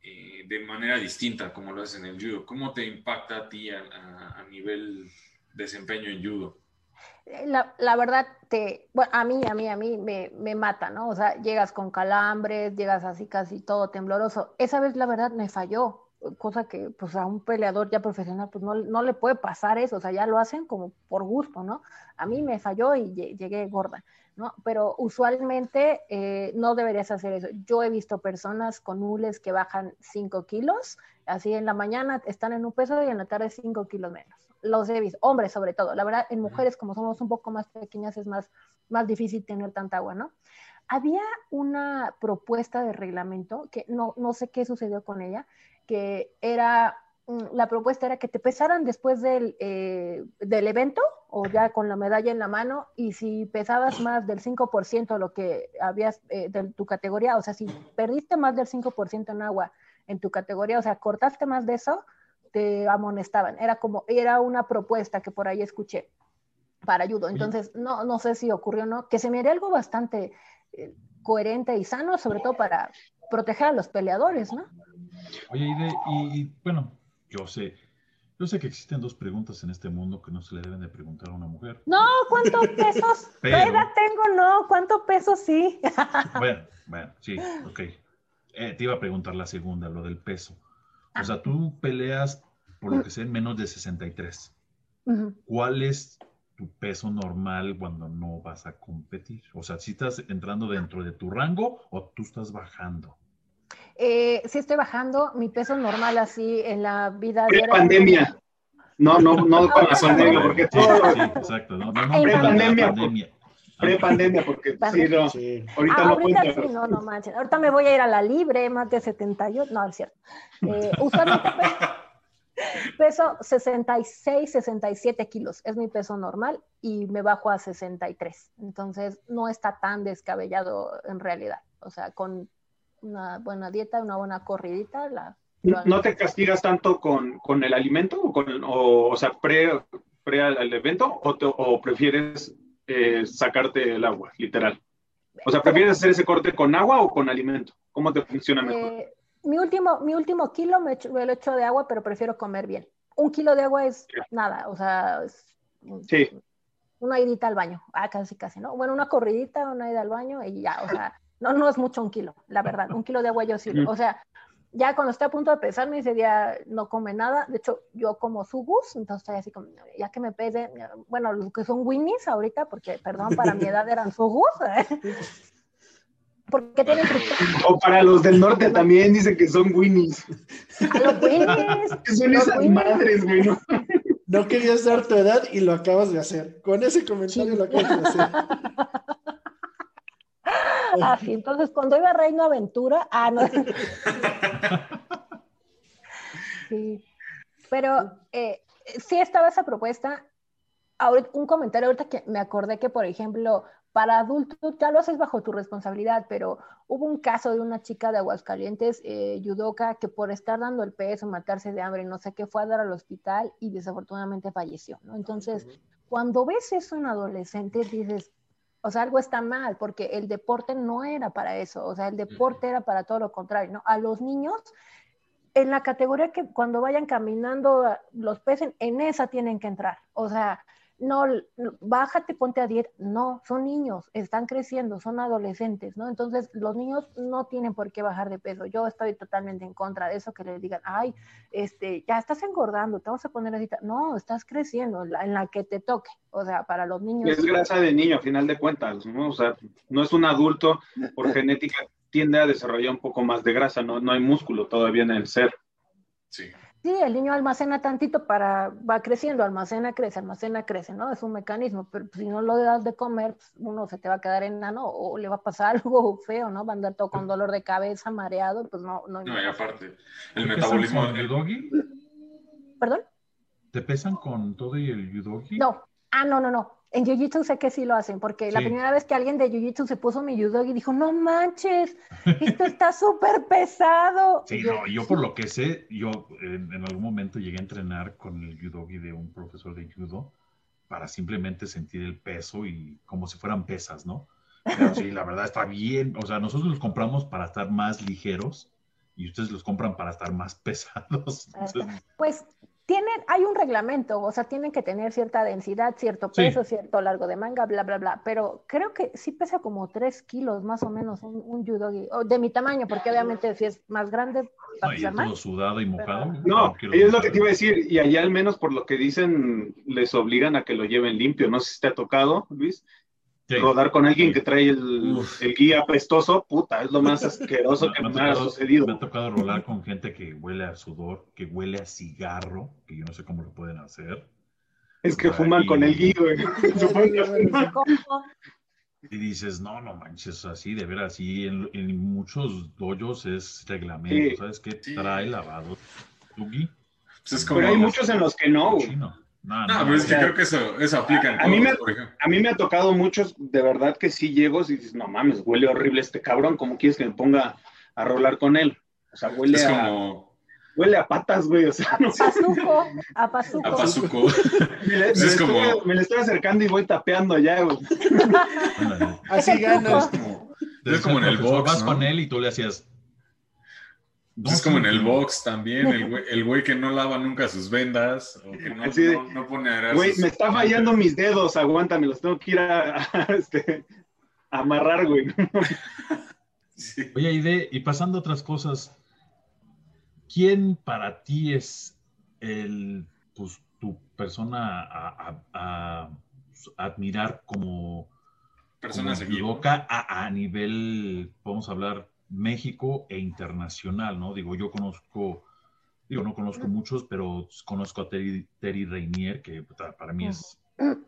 [0.03, 2.45] eh, de manera distinta como lo haces en el judo.
[2.45, 3.83] ¿Cómo te impacta a ti a,
[4.37, 5.11] a, nivel
[5.55, 6.59] desempeño en judo?
[7.47, 11.09] La, la, verdad, te, bueno, a mí, a mí, a mí me, me, mata, ¿no?
[11.09, 14.55] O sea, llegas con calambres, llegas así casi todo tembloroso.
[14.59, 16.04] Esa vez, la verdad, me falló,
[16.39, 19.97] cosa que pues a un peleador ya profesional pues no, no, le puede pasar eso,
[19.97, 21.83] o sea, ya lo hacen como por gusto, ¿no?
[22.17, 24.05] A mí me falló y llegué gorda,
[24.37, 24.55] ¿no?
[24.65, 27.49] Pero usualmente eh, no deberías hacer eso.
[27.67, 32.53] Yo he visto personas con hules que bajan 5 kilos, así en la mañana están
[32.53, 34.53] en un peso y en la tarde 5 kilos menos.
[34.63, 35.95] Los he visto, hombres sobre todo.
[35.95, 38.51] La verdad, en mujeres como somos un poco más pequeñas es más,
[38.89, 40.33] más difícil tener tanta agua, ¿no?
[40.89, 45.47] Había una propuesta de reglamento que no, no sé qué sucedió con ella,
[45.87, 51.47] que era, mm, la propuesta era que te pesaran después del, eh, del evento o
[51.47, 55.71] ya con la medalla en la mano y si pesabas más del 5% lo que
[55.81, 57.67] habías eh, de tu categoría, o sea, si
[57.97, 59.73] perdiste más del 5% en agua
[60.07, 62.05] en tu categoría, o sea, cortaste más de eso,
[62.53, 63.59] te amonestaban.
[63.59, 66.11] Era como, era una propuesta que por ahí escuché
[66.85, 67.29] para ayudo.
[67.29, 70.33] Entonces, no, no sé si ocurrió o no, que se me haría algo bastante
[71.23, 72.91] coherente y sano, sobre todo para
[73.31, 74.65] proteger a los peleadores, ¿no?
[75.51, 75.67] Oye,
[76.07, 76.93] y, bueno,
[77.31, 77.75] yo sé,
[78.39, 80.89] yo sé que existen dos preguntas en este mundo que no se le deben de
[80.89, 81.83] preguntar a una mujer.
[81.87, 83.31] No, ¿cuántos pesos?
[83.41, 84.37] Pero, edad tengo?
[84.37, 85.81] No, ¿cuántos pesos sí?
[86.39, 87.81] bueno, bueno, sí, ok.
[88.57, 90.57] Eh, te iba a preguntar la segunda, lo del peso.
[91.21, 92.43] O sea, tú peleas,
[92.81, 94.53] por lo que sé, en menos de 63.
[95.45, 96.19] ¿Cuál es
[96.57, 99.43] tu peso normal cuando no vas a competir?
[99.55, 103.17] O sea, si estás entrando dentro de tu rango o tú estás bajando.
[103.97, 107.69] Eh, sí estoy bajando mi peso normal así en la vida diaria.
[107.69, 108.39] pandemia.
[108.99, 111.13] No, no, no con la pandemia, porque todo.
[111.13, 111.77] Sí, exacto.
[111.77, 113.31] No, no, no pre-pandemia.
[113.79, 115.23] Pre-pandemia, porque sí, no.
[115.77, 117.35] Ahorita ah, no ahorita sí, no, no manches.
[117.35, 119.73] Ahorita me voy a ir a la libre, más de 78.
[119.73, 120.15] No, es cierto.
[120.67, 121.51] Eh, usualmente
[122.99, 125.61] peso 66, 67 kilos.
[125.65, 128.53] Es mi peso normal y me bajo a 63.
[128.61, 131.61] Entonces, no está tan descabellado en realidad.
[131.81, 132.49] O sea, con
[133.03, 135.09] una buena dieta, una buena corridita.
[135.09, 139.83] La, ¿No te castigas tanto con, con el alimento o, con, o, sea, pre,
[140.23, 142.55] pre al, evento o, o prefieres
[142.87, 144.81] eh, sacarte el agua, literal?
[145.45, 147.73] O sea, ¿prefieres hacer ese corte con agua o con alimento?
[147.93, 148.93] ¿Cómo te funciona mejor?
[148.93, 149.13] Eh,
[149.45, 152.89] mi, último, mi último kilo me, lo echo de agua, pero prefiero comer bien.
[153.17, 155.57] Un kilo de agua es nada, o sea, es,
[156.09, 156.29] sí.
[156.99, 158.77] una idita al baño, ah, casi, casi, ¿no?
[158.77, 162.03] Bueno, una corridita, una ida al baño y ya, o sea, no, no es mucho
[162.03, 162.91] un kilo, la verdad.
[162.91, 163.73] Un kilo de agua yo sí.
[163.87, 164.21] O sea,
[164.75, 167.47] ya cuando esté a punto de pesarme ese día no come nada.
[167.49, 170.71] De hecho, yo como subus, entonces estoy así como, ya que me pese,
[171.09, 174.51] bueno, los que son winnies ahorita, porque, perdón, para mi edad eran subus.
[174.67, 175.01] ¿eh?
[176.55, 177.05] Porque tienen
[177.69, 180.25] O para los del norte también dicen que son winnies.
[180.81, 181.91] los winnies.
[182.17, 183.43] son esas madres, güey.
[183.43, 183.59] ¿no?
[184.29, 186.63] no querías dar tu edad y lo acabas de hacer.
[186.63, 188.29] Con ese comentario lo acabas de hacer.
[191.03, 193.49] Así, entonces cuando iba a Reino Aventura, ah, no.
[196.69, 197.05] sí.
[197.69, 198.63] Pero eh,
[199.05, 200.25] sí estaba esa propuesta.
[200.99, 203.65] Ahorita, un comentario ahorita que me acordé que, por ejemplo,
[203.95, 208.11] para adultos ya lo haces bajo tu responsabilidad, pero hubo un caso de una chica
[208.11, 212.33] de Aguascalientes, eh, yudoka, que por estar dando el peso, matarse de hambre, no sé
[212.33, 215.15] qué, fue a dar al hospital y desafortunadamente falleció, ¿no?
[215.15, 215.69] Entonces,
[216.09, 218.33] cuando ves eso en adolescentes, dices,
[218.81, 222.17] o sea, algo está mal, porque el deporte no era para eso, o sea, el
[222.17, 223.83] deporte era para todo lo contrario, ¿no?
[223.87, 224.61] A los niños,
[225.55, 230.29] en la categoría que cuando vayan caminando los pesen, en esa tienen que entrar, o
[230.29, 230.65] sea,
[231.07, 231.25] no,
[231.81, 232.91] bájate, ponte a dieta.
[232.99, 236.09] No, son niños, están creciendo, son adolescentes, ¿no?
[236.09, 238.67] Entonces, los niños no tienen por qué bajar de peso.
[238.67, 241.15] Yo estoy totalmente en contra de eso, que les digan, ay,
[241.51, 243.69] este, ya estás engordando, te vamos a poner así.
[243.83, 246.11] No, estás creciendo en la, que te toque.
[246.31, 247.31] O sea, para los niños.
[247.31, 249.29] Es grasa de niño, a final de cuentas, ¿no?
[249.29, 249.57] O sea,
[249.89, 250.81] no es un adulto,
[251.15, 251.77] por genética
[252.11, 255.27] tiende a desarrollar un poco más de grasa, no, no hay músculo todavía en el
[255.27, 255.53] ser.
[256.29, 256.45] Sí.
[256.85, 261.11] Sí, el niño almacena tantito para, va creciendo, almacena, crece, almacena, crece, ¿no?
[261.11, 264.17] Es un mecanismo, pero si no lo das de comer, pues, uno se te va
[264.17, 266.67] a quedar enano o le va a pasar algo feo, ¿no?
[266.67, 269.03] Va a andar todo con dolor de cabeza, mareado, pues no.
[269.09, 269.97] No, no y aparte,
[270.35, 271.07] el metabolismo.
[271.07, 271.71] del yudogi?
[272.79, 273.01] ¿Perdón?
[273.71, 275.57] ¿Te pesan con todo y el yudogi?
[275.57, 276.84] No, ah, no, no, no.
[276.95, 279.89] En Jiu-Jitsu sé que sí lo hacen, porque la primera vez que alguien de Jiu-Jitsu
[279.89, 281.97] se puso mi judo y dijo, no manches,
[282.41, 284.45] esto está súper pesado.
[284.47, 288.17] Sí, yo, no, yo por lo que sé, yo en, algún momento llegué a entrenar
[288.17, 290.33] con el judogi de un profesor de judo
[290.87, 294.29] para simplemente sentir el peso y como si fueran pesas, ¿no?
[294.63, 296.15] Pero sí, la verdad está bien.
[296.17, 298.71] O sea, nosotros los compramos para estar más ligeros
[299.17, 301.49] y ustedes los compran para estar más pesados.
[302.17, 302.45] Pues
[302.95, 307.27] tienen, hay un reglamento, o sea, tienen que tener cierta densidad, cierto peso, cierto largo
[307.27, 310.91] de manga, bla, bla, bla, pero creo que sí pesa como 3 kilos más o
[310.91, 314.43] menos un, un judogi, de mi tamaño, porque obviamente si es más grande,
[314.81, 316.35] va a pesar todo sudado y mojado.
[316.45, 318.97] no, es lo que te iba a decir, y allá al menos por lo que
[318.97, 322.85] dicen, les obligan a que lo lleven limpio, no sé si te ha tocado, Luis,
[323.49, 325.23] Rodar con alguien que trae el,
[325.57, 328.87] guía apestoso, puta, es lo más asqueroso que me, ha, sucedido.
[328.87, 332.97] Me ha tocado rolar con gente que huele a sudor, que huele a cigarro, que
[332.97, 334.27] yo no sé cómo lo pueden hacer.
[335.03, 336.39] Es que fuman con el guía, güey.
[339.11, 344.39] y dices, no, no manches, así, de veras, así en, en muchos doyos es reglamento,
[344.39, 344.73] ¿sabes qué?
[344.73, 345.77] Trae lavado
[346.35, 346.71] tu guía.
[347.29, 348.79] Pues pero hay muchos en los que no,
[349.45, 352.41] no, pero es que creo que eso, eso aplica en a, mí me, a mí
[352.41, 356.01] me ha tocado muchos, de verdad que sí llego y dices, no mames, huele horrible
[356.01, 357.57] este cabrón, ¿cómo quieres que me ponga
[357.95, 358.79] a rolar con él?
[359.13, 359.71] O sea, huele es a...
[359.71, 360.35] Como...
[360.77, 362.85] Huele a patas, güey, o sea, no Pazuco,
[363.15, 363.69] a pazuco.
[363.69, 364.27] A pazuco.
[364.87, 365.47] me, le, pues estoy,
[365.85, 367.79] me, le, estoy, acercando y voy tapeando allá, güey.
[369.29, 370.11] Así ganas.
[370.85, 372.89] Es como en el box, Vas con él y tú le hacías
[374.43, 375.87] es como en el box también,
[376.31, 380.29] el güey, que no lava nunca sus vendas, o que no, pone a Güey, me
[380.29, 383.85] está fallando mis dedos, aguántame, los tengo que ir a, este,
[384.51, 385.27] amarrar, güey.
[387.15, 388.97] Oye, Ide, y pasando a otras cosas,
[390.33, 391.97] ¿quién para ti es
[392.41, 394.89] el, pues, tu persona
[395.53, 396.11] a,
[396.77, 398.09] admirar como
[398.81, 404.35] persona se equivoca a, a nivel, vamos a hablar, México e internacional, ¿no?
[404.35, 405.45] Digo, yo conozco,
[406.09, 410.59] digo, no conozco muchos, pero conozco a Terry, Terry Rainier, que para mí es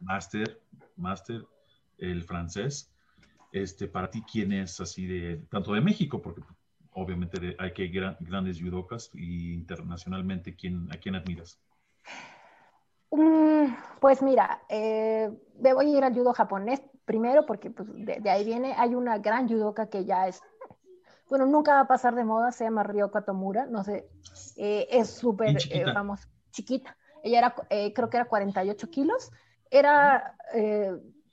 [0.00, 0.60] máster,
[0.96, 1.44] máster,
[1.98, 2.92] el francés.
[3.52, 6.42] Este, para ti, ¿quién es así de, tanto de México, porque
[6.92, 11.58] obviamente hay que grandes judocas, y internacionalmente, ¿quién, ¿a quién admiras?
[13.10, 18.30] Mm, pues mira, eh, voy a ir al judo japonés primero porque pues, de, de,
[18.30, 20.42] ahí viene, hay una gran judoka que ya es
[21.28, 24.08] bueno, nunca va a pasar de moda, se llama Ryoko Tomura, no sé,
[24.56, 26.96] eh, es súper, eh, vamos, chiquita.
[27.22, 29.32] Ella era, eh, creo que era 48 kilos,
[29.70, 30.36] era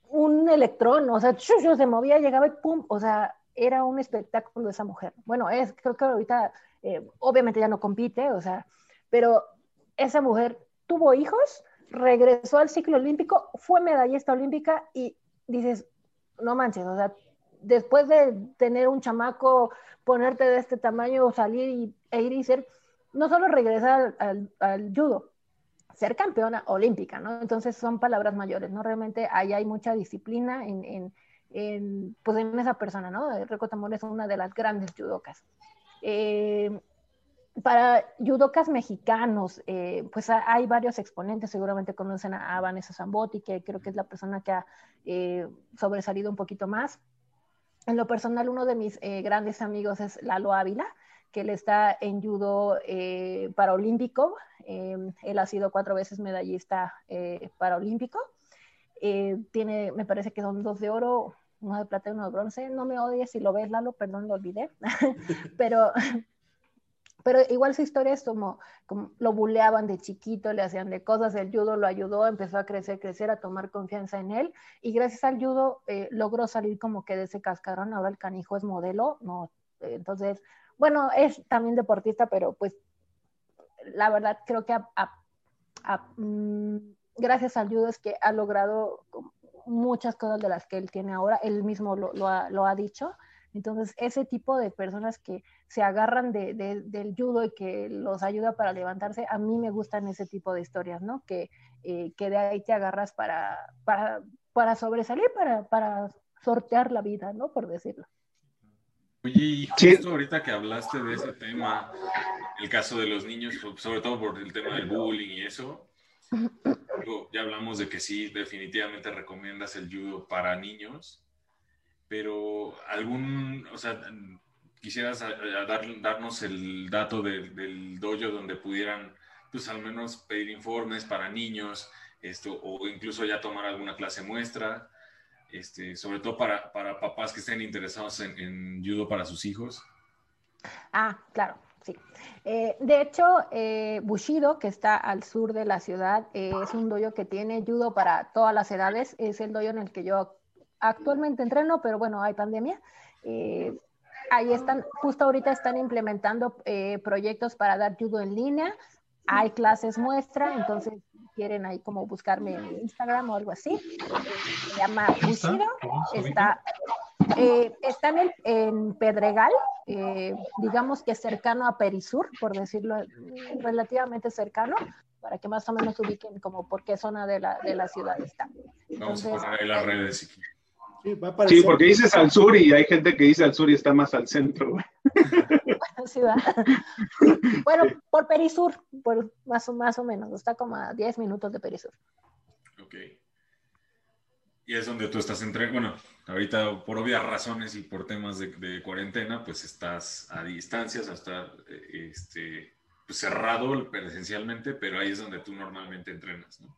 [0.09, 4.83] un electrón, o sea, se movía, llegaba y pum, o sea, era un espectáculo esa
[4.83, 5.13] mujer.
[5.25, 6.51] Bueno, es, creo que ahorita,
[7.19, 8.65] obviamente ya no compite, o sea,
[9.09, 9.43] pero
[9.97, 15.15] esa mujer tuvo hijos, regresó al ciclo olímpico, fue medallista olímpica y
[15.45, 15.85] dices,
[16.41, 17.13] no manches, o sea,
[17.63, 19.71] después de tener un chamaco,
[20.03, 22.67] ponerte de este tamaño, salir y, e ir y ser,
[23.13, 25.29] no solo regresar al, judo,
[25.95, 27.41] ser campeona olímpica, ¿no?
[27.41, 28.83] Entonces son palabras mayores, ¿no?
[28.83, 31.13] Realmente ahí hay mucha disciplina en,
[31.51, 33.29] en, pues en esa persona, ¿no?
[33.45, 35.43] Reco Tamor es una de las grandes judocas.
[36.01, 36.79] Eh,
[37.61, 43.79] para judocas mexicanos, eh, pues hay varios exponentes, seguramente conocen a, Vanessa Zambotti, que creo
[43.79, 44.65] que es la persona que ha
[45.05, 45.47] eh,
[45.77, 46.99] sobresalido un poquito más.
[47.85, 50.85] En lo personal, uno de mis eh, grandes amigos es Lalo Ávila,
[51.31, 54.35] que él está en judo eh, paraolímpico.
[54.65, 58.19] Em, él ha sido cuatro veces medallista eh, paraolímpico.
[59.51, 62.69] tiene, me parece que son dos de oro, uno de plata y uno de bronce.
[62.69, 64.69] No me odies si lo ves, Lalo, perdón, lo olvidé.
[65.57, 65.91] pero,
[67.23, 71.33] pero igual su historia es como, como, lo buleaban de chiquito, le hacían de cosas,
[71.35, 75.23] el judo lo ayudó, empezó a crecer, crecer, a tomar confianza en él y gracias
[75.23, 79.17] al judo eh, logró salir como que de ese cascarón, ahora el canijo es modelo,
[79.21, 79.49] no,
[79.79, 80.41] entonces,
[80.77, 82.75] bueno, es también deportista, pero pues
[83.85, 84.77] la verdad creo que
[86.17, 86.77] mm,
[87.17, 89.05] gracias al judo es que ha logrado
[89.65, 93.13] muchas cosas de las que él tiene ahora, él mismo lo ha dicho,
[93.53, 98.55] entonces, ese tipo de personas que se agarran de, del judo y que los ayuda
[98.55, 101.23] para levantarse, a mí me gustan ese tipo de historias, ¿no?
[101.25, 101.49] Que,
[101.83, 104.21] eh, que de ahí te agarras para, para,
[104.53, 106.09] para sobresalir, para, para
[106.43, 107.51] sortear la vida, ¿no?
[107.51, 108.05] Por decirlo.
[109.25, 111.91] Oye, y justo ahorita que hablaste de ese tema,
[112.59, 115.87] el caso de los niños, sobre todo por el tema del bullying y eso,
[117.31, 121.23] ya hablamos de que sí, definitivamente recomiendas el judo para niños,
[122.13, 123.99] pero algún, o sea,
[124.79, 129.15] quisieras dar, darnos el dato del dojo donde pudieran,
[129.51, 131.89] pues al menos pedir informes para niños,
[132.21, 134.91] esto, o incluso ya tomar alguna clase muestra
[135.51, 139.81] este, sobre todo para, para, papás que estén interesados en, en, judo para sus hijos?
[140.91, 141.95] Ah, claro, sí.
[142.45, 146.89] Eh, de hecho, eh, Bushido, que está al sur de la ciudad, eh, es un
[146.89, 149.15] dojo que tiene judo para todas las edades.
[149.17, 150.37] Es el dojo en el que yo
[150.89, 152.79] actualmente entreno, pero bueno, hay pandemia.
[154.29, 156.57] ahí están, justo ahorita están implementando
[157.03, 158.75] proyectos para dar judo en línea.
[159.25, 160.93] Hay clases muestra, entonces
[161.33, 163.77] quieren ahí como buscarme en Instagram o algo así.
[163.77, 165.65] Se llama Bushido.
[166.13, 166.61] Está,
[167.37, 169.51] eh, está en, en Pedregal,
[169.87, 172.95] eh, digamos que cercano a Perisur, por decirlo
[173.59, 174.75] relativamente cercano,
[175.21, 178.19] para que más o menos ubiquen como por qué zona de la, de la ciudad
[178.19, 178.49] está.
[178.99, 180.29] Vamos a poner ahí las redes.
[181.03, 184.13] Sí, porque dices al sur y hay gente que dice al sur y está más
[184.13, 184.77] al centro.
[187.65, 188.73] bueno, por Perisur,
[189.03, 191.91] por más, o, más o menos, está como a 10 minutos de Perisur.
[192.81, 192.95] Ok.
[194.65, 195.93] Y es donde tú estás entre, bueno,
[196.25, 201.51] ahorita por obvias razones y por temas de, cuarentena, pues estás a distancias, hasta
[201.91, 206.73] este, pues cerrado presencialmente, pero ahí es donde tú normalmente entrenas, ¿no?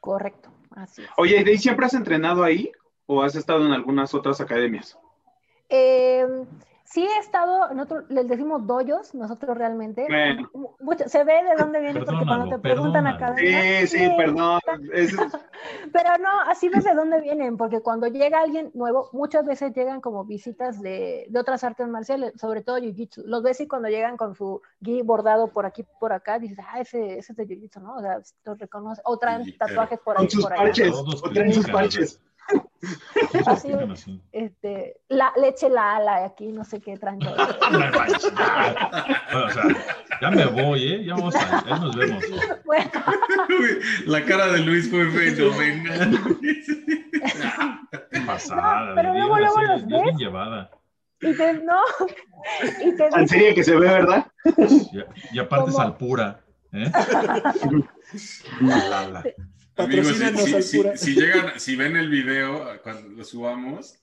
[0.00, 1.10] Correcto, así es.
[1.18, 2.72] Oye, ¿y siempre has entrenado ahí
[3.06, 4.98] o has estado en algunas otras academias?
[5.68, 6.26] Eh,
[6.86, 10.06] Sí he estado, nosotros les decimos doyos, nosotros realmente.
[11.06, 13.34] se ve de dónde viene, porque cuando te preguntan acá.
[13.36, 14.60] Sí, sí, perdón.
[15.92, 20.00] Pero no, así ves de dónde vienen, porque cuando llega alguien nuevo, muchas veces llegan
[20.00, 23.24] como visitas de, de otras artes marciales, sobre todo Jiu-Jitsu.
[23.24, 26.80] Los ves y cuando llegan con su gui bordado por aquí, por acá, dices, ah,
[26.80, 27.96] ese, ese es de Jiu-Jitsu, ¿no?
[27.96, 29.02] O sea, los reconoce.
[29.04, 30.28] O traen tatuajes por ahí.
[30.28, 32.20] Con sus parches, o traen sus parches.
[33.46, 33.72] Así,
[34.32, 37.32] este, la leche la ala aquí, no sé qué tranquilo.
[37.34, 38.16] o
[39.50, 39.64] sea,
[40.20, 41.04] ya me voy, ¿eh?
[41.04, 42.24] Ya vamos a, ya nos vemos.
[42.64, 42.90] Bueno.
[44.06, 46.18] La cara de Luis fue fenomenal.
[48.26, 50.02] Pasada, pero luego, luego los ves.
[50.02, 50.70] Bien llevada.
[51.20, 51.80] Y te, no,
[52.84, 54.26] y te ¿En serio que se ve, verdad?
[55.32, 56.40] Y, aparte es al pura,
[56.72, 56.92] ¿eh?
[58.60, 59.24] la, la.
[59.76, 60.16] Amigos,
[60.64, 63.98] si, si, llegan, si ven el video cuando lo subamos,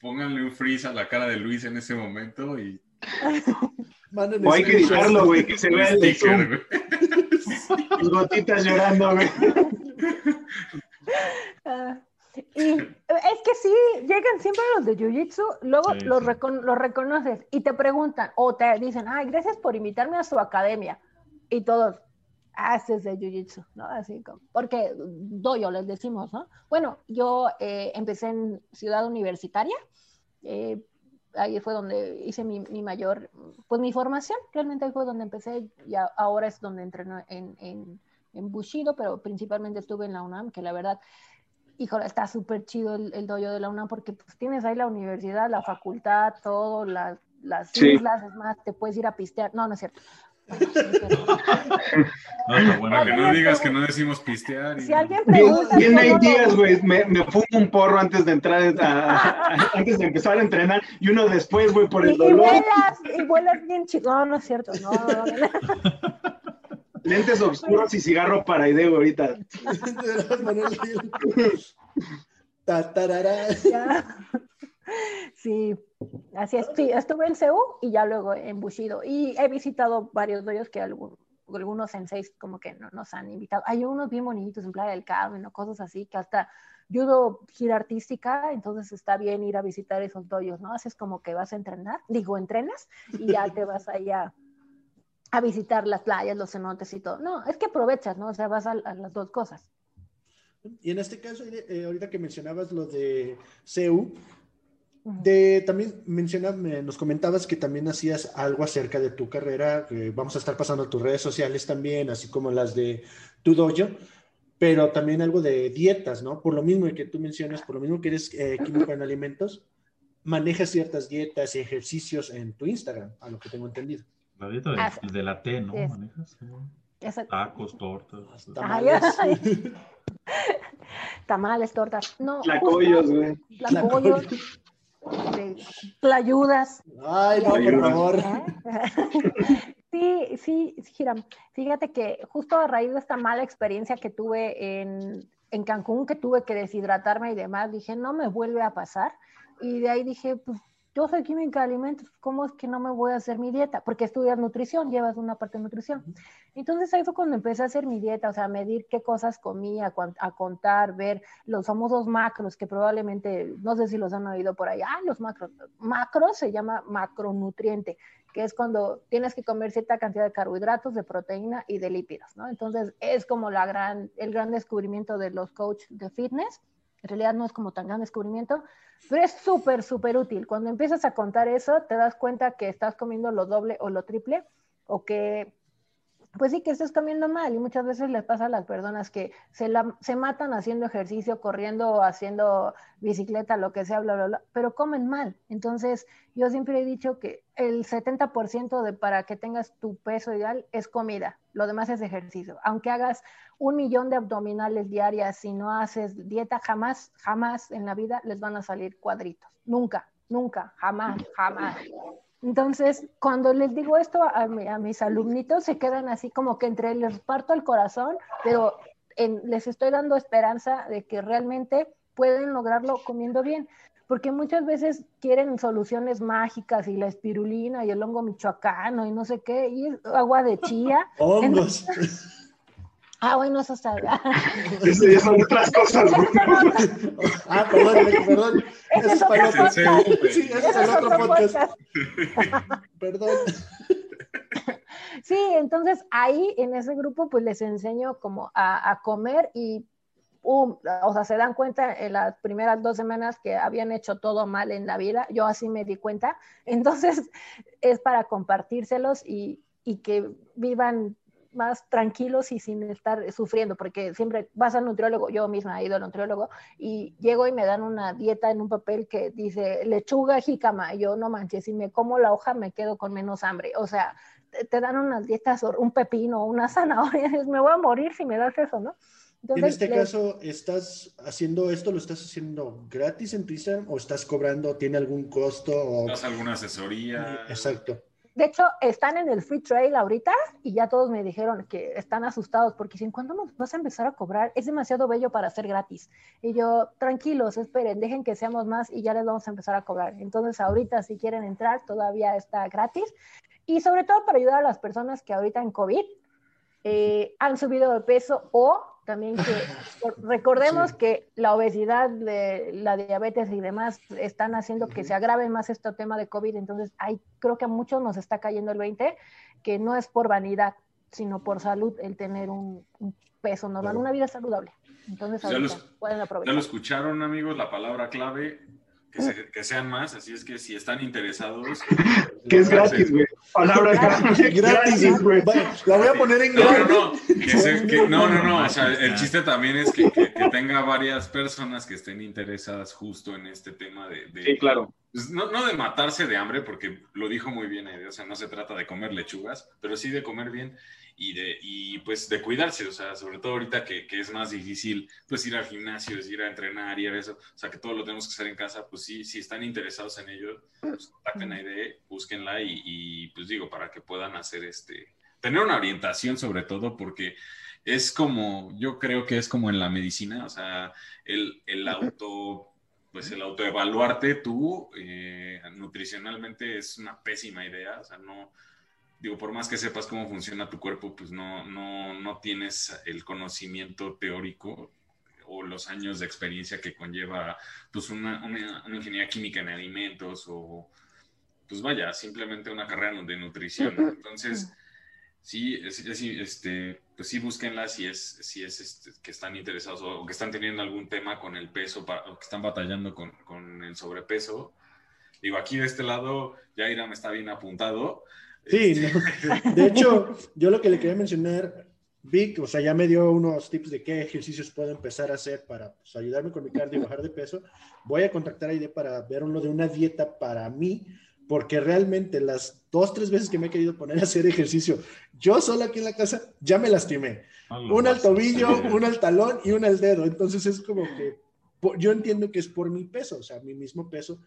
[0.00, 2.80] pónganle un freeze a la cara de Luis en ese momento y.
[4.44, 6.66] o hay que editarlo, güey, que se vea el sticker,
[7.90, 9.28] Las gotitas llorando, güey.
[11.64, 12.00] Ah,
[12.54, 17.74] y es que sí, llegan siempre los de Jiu-Jitsu, luego los, los reconoces y te
[17.74, 20.98] preguntan o te dicen, ay, gracias por invitarme a su academia.
[21.48, 21.96] Y todos,
[22.54, 23.84] haces de jiu-jitsu, ¿no?
[23.84, 26.46] Así como, porque doyo les decimos, ¿no?
[26.68, 29.76] Bueno, yo eh, empecé en Ciudad Universitaria,
[30.42, 30.82] eh,
[31.34, 33.30] ahí fue donde hice mi, mi, mayor,
[33.68, 38.00] pues mi formación, realmente ahí fue donde empecé y ahora es donde entreno en, en,
[38.32, 41.00] en, Bushido, pero principalmente estuve en la UNAM, que la verdad,
[41.78, 44.86] híjole, está súper chido el, el doyo de la UNAM porque pues tienes ahí la
[44.86, 49.66] universidad, la facultad, todo, las las islas, es más, te puedes ir a pistear, no,
[49.66, 50.00] no es cierto,
[52.48, 54.80] no, bueno, que no digas que no decimos pistear.
[54.80, 55.76] Si alguien pregunta.
[55.76, 56.80] Bien, hay días, güey.
[56.82, 58.74] Me, me fumo un porro antes de entrar,
[59.74, 62.32] antes de empezar a entrenar y uno después, güey, por el dolor.
[62.32, 64.10] Y vuelas, y vuelas bien chico.
[64.10, 64.72] No, no es cierto.
[64.80, 65.24] No, no,
[67.02, 69.36] Lentes oscuros y cigarro para ideo ahorita.
[75.34, 75.76] Sí,
[76.34, 76.68] así es.
[76.74, 79.02] Sí, estuve en Seúl y ya luego en Bushido.
[79.04, 81.18] Y he visitado varios de ellos que algunos,
[81.48, 83.62] algunos seis como que no, nos han invitado.
[83.66, 86.48] Hay unos bien bonitos en Playa del Carmen o cosas así que hasta
[86.92, 90.72] judo gira artística, entonces está bien ir a visitar esos doyos, ¿no?
[90.74, 94.34] Haces como que vas a entrenar, digo, entrenas y ya te vas ahí a,
[95.30, 97.18] a visitar las playas, los cenotes y todo.
[97.18, 98.28] No, es que aprovechas, ¿no?
[98.28, 99.66] O sea, vas a, las dos cosas.
[100.82, 104.12] Y en este caso, eh, ahorita que mencionabas lo de CEU,
[105.04, 110.38] de, también menciona, nos comentabas que también hacías algo acerca de tu carrera, vamos a
[110.38, 113.02] estar pasando a tus redes sociales también, así como las de
[113.42, 113.88] tu dojo,
[114.58, 116.42] pero también algo de dietas, ¿no?
[116.42, 119.64] Por lo mismo que tú mencionas, por lo mismo que eres eh, químico en alimentos,
[120.22, 124.04] manejas ciertas dietas y ejercicios en tu Instagram, a lo que tengo entendido.
[124.38, 125.74] La dieta de, la T, ¿no?
[125.74, 126.36] Manejas
[127.28, 128.46] tacos, tortas.
[128.54, 129.02] Tamales.
[131.26, 132.16] tamales, tortas.
[132.18, 133.36] No, Tlacoyos, güey.
[133.58, 134.59] Tlacoyos.
[135.10, 135.56] Este,
[136.00, 136.82] playudas.
[137.06, 138.16] Ay, no, por favor.
[139.92, 141.24] Sí, sí, Giram.
[141.52, 146.14] Fíjate que justo a raíz de esta mala experiencia que tuve en, en Cancún, que
[146.14, 149.12] tuve que deshidratarme y demás, dije, no me vuelve a pasar.
[149.60, 150.60] Y de ahí dije, pues
[150.94, 153.82] yo soy química de alimentos, ¿cómo es que no me voy a hacer mi dieta?
[153.82, 156.04] Porque estudias nutrición, llevas una parte de nutrición.
[156.54, 159.94] Entonces ahí fue cuando empecé a hacer mi dieta, o sea, medir qué cosas comía,
[160.18, 164.68] a contar, ver los famosos macros, que probablemente, no sé si los han oído por
[164.68, 165.52] ahí, ah, los macros.
[165.78, 167.96] Macros se llama macronutriente,
[168.32, 172.36] que es cuando tienes que comer cierta cantidad de carbohidratos, de proteína y de lípidos,
[172.36, 172.48] ¿no?
[172.48, 176.60] Entonces es como la gran, el gran descubrimiento de los coaches de fitness.
[177.02, 178.62] En realidad no es como tan gran descubrimiento,
[179.08, 180.46] pero es súper, súper útil.
[180.46, 184.04] Cuando empiezas a contar eso, te das cuenta que estás comiendo lo doble o lo
[184.04, 184.44] triple,
[184.86, 185.52] o que
[186.38, 189.32] pues sí que estás comiendo mal y muchas veces les pasa a las personas que
[189.50, 194.42] se, la, se matan haciendo ejercicio, corriendo, haciendo bicicleta, lo que sea, bla, bla, bla,
[194.52, 195.36] pero comen mal.
[195.48, 200.66] Entonces, yo siempre he dicho que el 70% de para que tengas tu peso ideal
[200.70, 202.58] es comida, lo demás es ejercicio.
[202.62, 203.22] Aunque hagas
[203.58, 208.38] un millón de abdominales diarias, si no haces dieta, jamás, jamás en la vida les
[208.38, 209.50] van a salir cuadritos.
[209.64, 211.76] Nunca, nunca, jamás, jamás.
[212.42, 217.18] Entonces, cuando les digo esto a, mis alumnitos, se quedan así como que entre les
[217.20, 218.74] parto el corazón, pero
[219.16, 223.68] les estoy dando esperanza de que realmente pueden lograrlo comiendo bien,
[224.06, 229.24] porque muchas veces quieren soluciones mágicas y la espirulina y el hongo michoacano y no
[229.24, 231.06] sé qué, y agua de chía.
[231.18, 231.86] Hongos.
[233.22, 233.96] Ah, bueno, eso está.
[234.82, 236.10] Eso ya son otras cosas.
[237.48, 238.64] ah, perdón, perdón.
[238.92, 240.06] Eso es para otro podcast.
[240.30, 241.72] Sí, eso es el otro podcast.
[242.98, 243.36] perdón.
[245.22, 249.86] Sí, entonces ahí en ese grupo pues les enseño como a, a comer y
[250.42, 254.46] um, o sea, se dan cuenta en las primeras dos semanas que habían hecho todo
[254.46, 257.28] mal en la vida, yo así me di cuenta, entonces
[257.80, 261.16] es para compartírselos y, y que vivan
[261.52, 265.96] más tranquilos y sin estar sufriendo, porque siempre vas al nutriólogo, yo misma he ido
[265.96, 266.48] al nutriólogo
[266.78, 271.00] y llego y me dan una dieta en un papel que dice lechuga, jícama, y
[271.00, 274.14] yo no manches, si me como la hoja me quedo con menos hambre, o sea,
[274.68, 278.56] te, dan unas dietas, un pepino, una zanahoria, me voy a morir si me das
[278.58, 278.96] eso, ¿no?
[279.48, 283.54] en este caso, ¿estás haciendo esto, lo estás haciendo gratis en tu
[283.88, 285.72] o estás cobrando, tiene algún costo?
[285.72, 286.06] O...
[286.06, 287.46] ¿Das alguna asesoría?
[287.48, 288.02] Exacto.
[288.34, 292.24] De hecho, están en el free trail ahorita y ya todos me dijeron que están
[292.24, 294.52] asustados porque dicen, ¿cuándo nos vas a empezar a cobrar?
[294.54, 296.10] Es demasiado bello para ser gratis.
[296.40, 299.82] Y yo, tranquilos, esperen, dejen que seamos más y ya les vamos a empezar a
[299.82, 300.14] cobrar.
[300.20, 303.12] Entonces, ahorita si quieren entrar, todavía está gratis.
[303.66, 306.04] Y sobre todo para ayudar a las personas que ahorita en COVID
[306.84, 309.42] eh, han subido de peso o también que
[310.22, 315.92] recordemos que la obesidad, la diabetes y demás están haciendo que se agrave más este
[315.92, 319.16] tema de COVID, entonces hay, creo que a muchos nos está cayendo el 20,
[319.62, 320.74] que no es por vanidad,
[321.10, 322.86] sino por salud el tener un,
[323.40, 324.70] peso normal, una vida saludable.
[325.08, 325.40] Entonces,
[325.98, 326.52] pueden aprovechar.
[326.52, 328.60] Ya lo escucharon, amigos, la palabra clave
[329.10, 331.80] que, sean más, así es que si están interesados.
[332.48, 333.26] que es gratis, güey.
[333.52, 335.42] Palabra gratis, güey.
[335.86, 338.08] La voy a poner en gratis.
[338.08, 340.10] No, no, no, o sea, el chiste también es que,
[340.50, 344.26] tenga varias personas que estén interesadas justo en este tema de.
[344.42, 344.92] sí, claro.
[345.12, 348.36] Pues, no, no, de matarse de hambre, porque lo dijo muy bien, o sea, no
[348.36, 350.76] se trata de comer lechugas, pero sí de comer bien
[351.22, 354.52] y, de, y pues de cuidarse, o sea, sobre todo ahorita que, que, es más
[354.52, 357.92] difícil pues ir al gimnasio, ir a entrenar y a eso, o sea, que todo
[357.92, 361.52] lo tenemos que hacer en casa, pues sí, si están interesados en ello, pues contacten
[361.52, 366.38] a IDE, búsquenla y, y pues digo, para que puedan hacer este, tener una orientación
[366.38, 367.36] sobre todo, porque
[367.84, 370.94] es como, yo creo que es como en la medicina, o sea,
[371.26, 372.72] el, el auto,
[373.12, 378.52] pues el autoevaluarte tú eh, nutricionalmente es una pésima idea, o sea, no,
[379.20, 383.24] digo, por más que sepas cómo funciona tu cuerpo, pues no, no, no tienes el
[383.24, 384.90] conocimiento teórico
[385.46, 387.58] o los años de experiencia que conlleva
[387.92, 390.88] pues una, una, ingeniería química en alimentos o
[391.68, 393.94] pues vaya, simplemente una carrera de nutrición.
[393.98, 394.72] Entonces,
[395.40, 400.32] sí, este, pues sí búsquenla si es, si es este, que están interesados o que
[400.32, 404.72] están teniendo algún tema con el peso o que están batallando con, con el sobrepeso.
[405.42, 408.24] Digo, aquí de este lado, ya me está bien apuntado.
[408.66, 408.94] Sí,
[409.74, 411.86] de hecho, yo lo que le quería mencionar,
[412.22, 415.64] Vic, o sea, ya me dio unos tips de qué ejercicios puedo empezar a hacer
[415.64, 417.62] para pues, ayudarme con mi cardio y bajar de peso.
[418.04, 421.06] Voy a contactar a Aide para ver uno de una dieta para mí,
[421.48, 424.98] porque realmente las dos, tres veces que me he querido poner a hacer ejercicio,
[425.38, 427.44] yo sola aquí en la casa, ya me lastimé.
[427.90, 430.24] una al tobillo, una al talón y una al dedo.
[430.24, 431.38] Entonces es como que
[431.98, 434.40] yo entiendo que es por mi peso, o sea, mi mismo peso,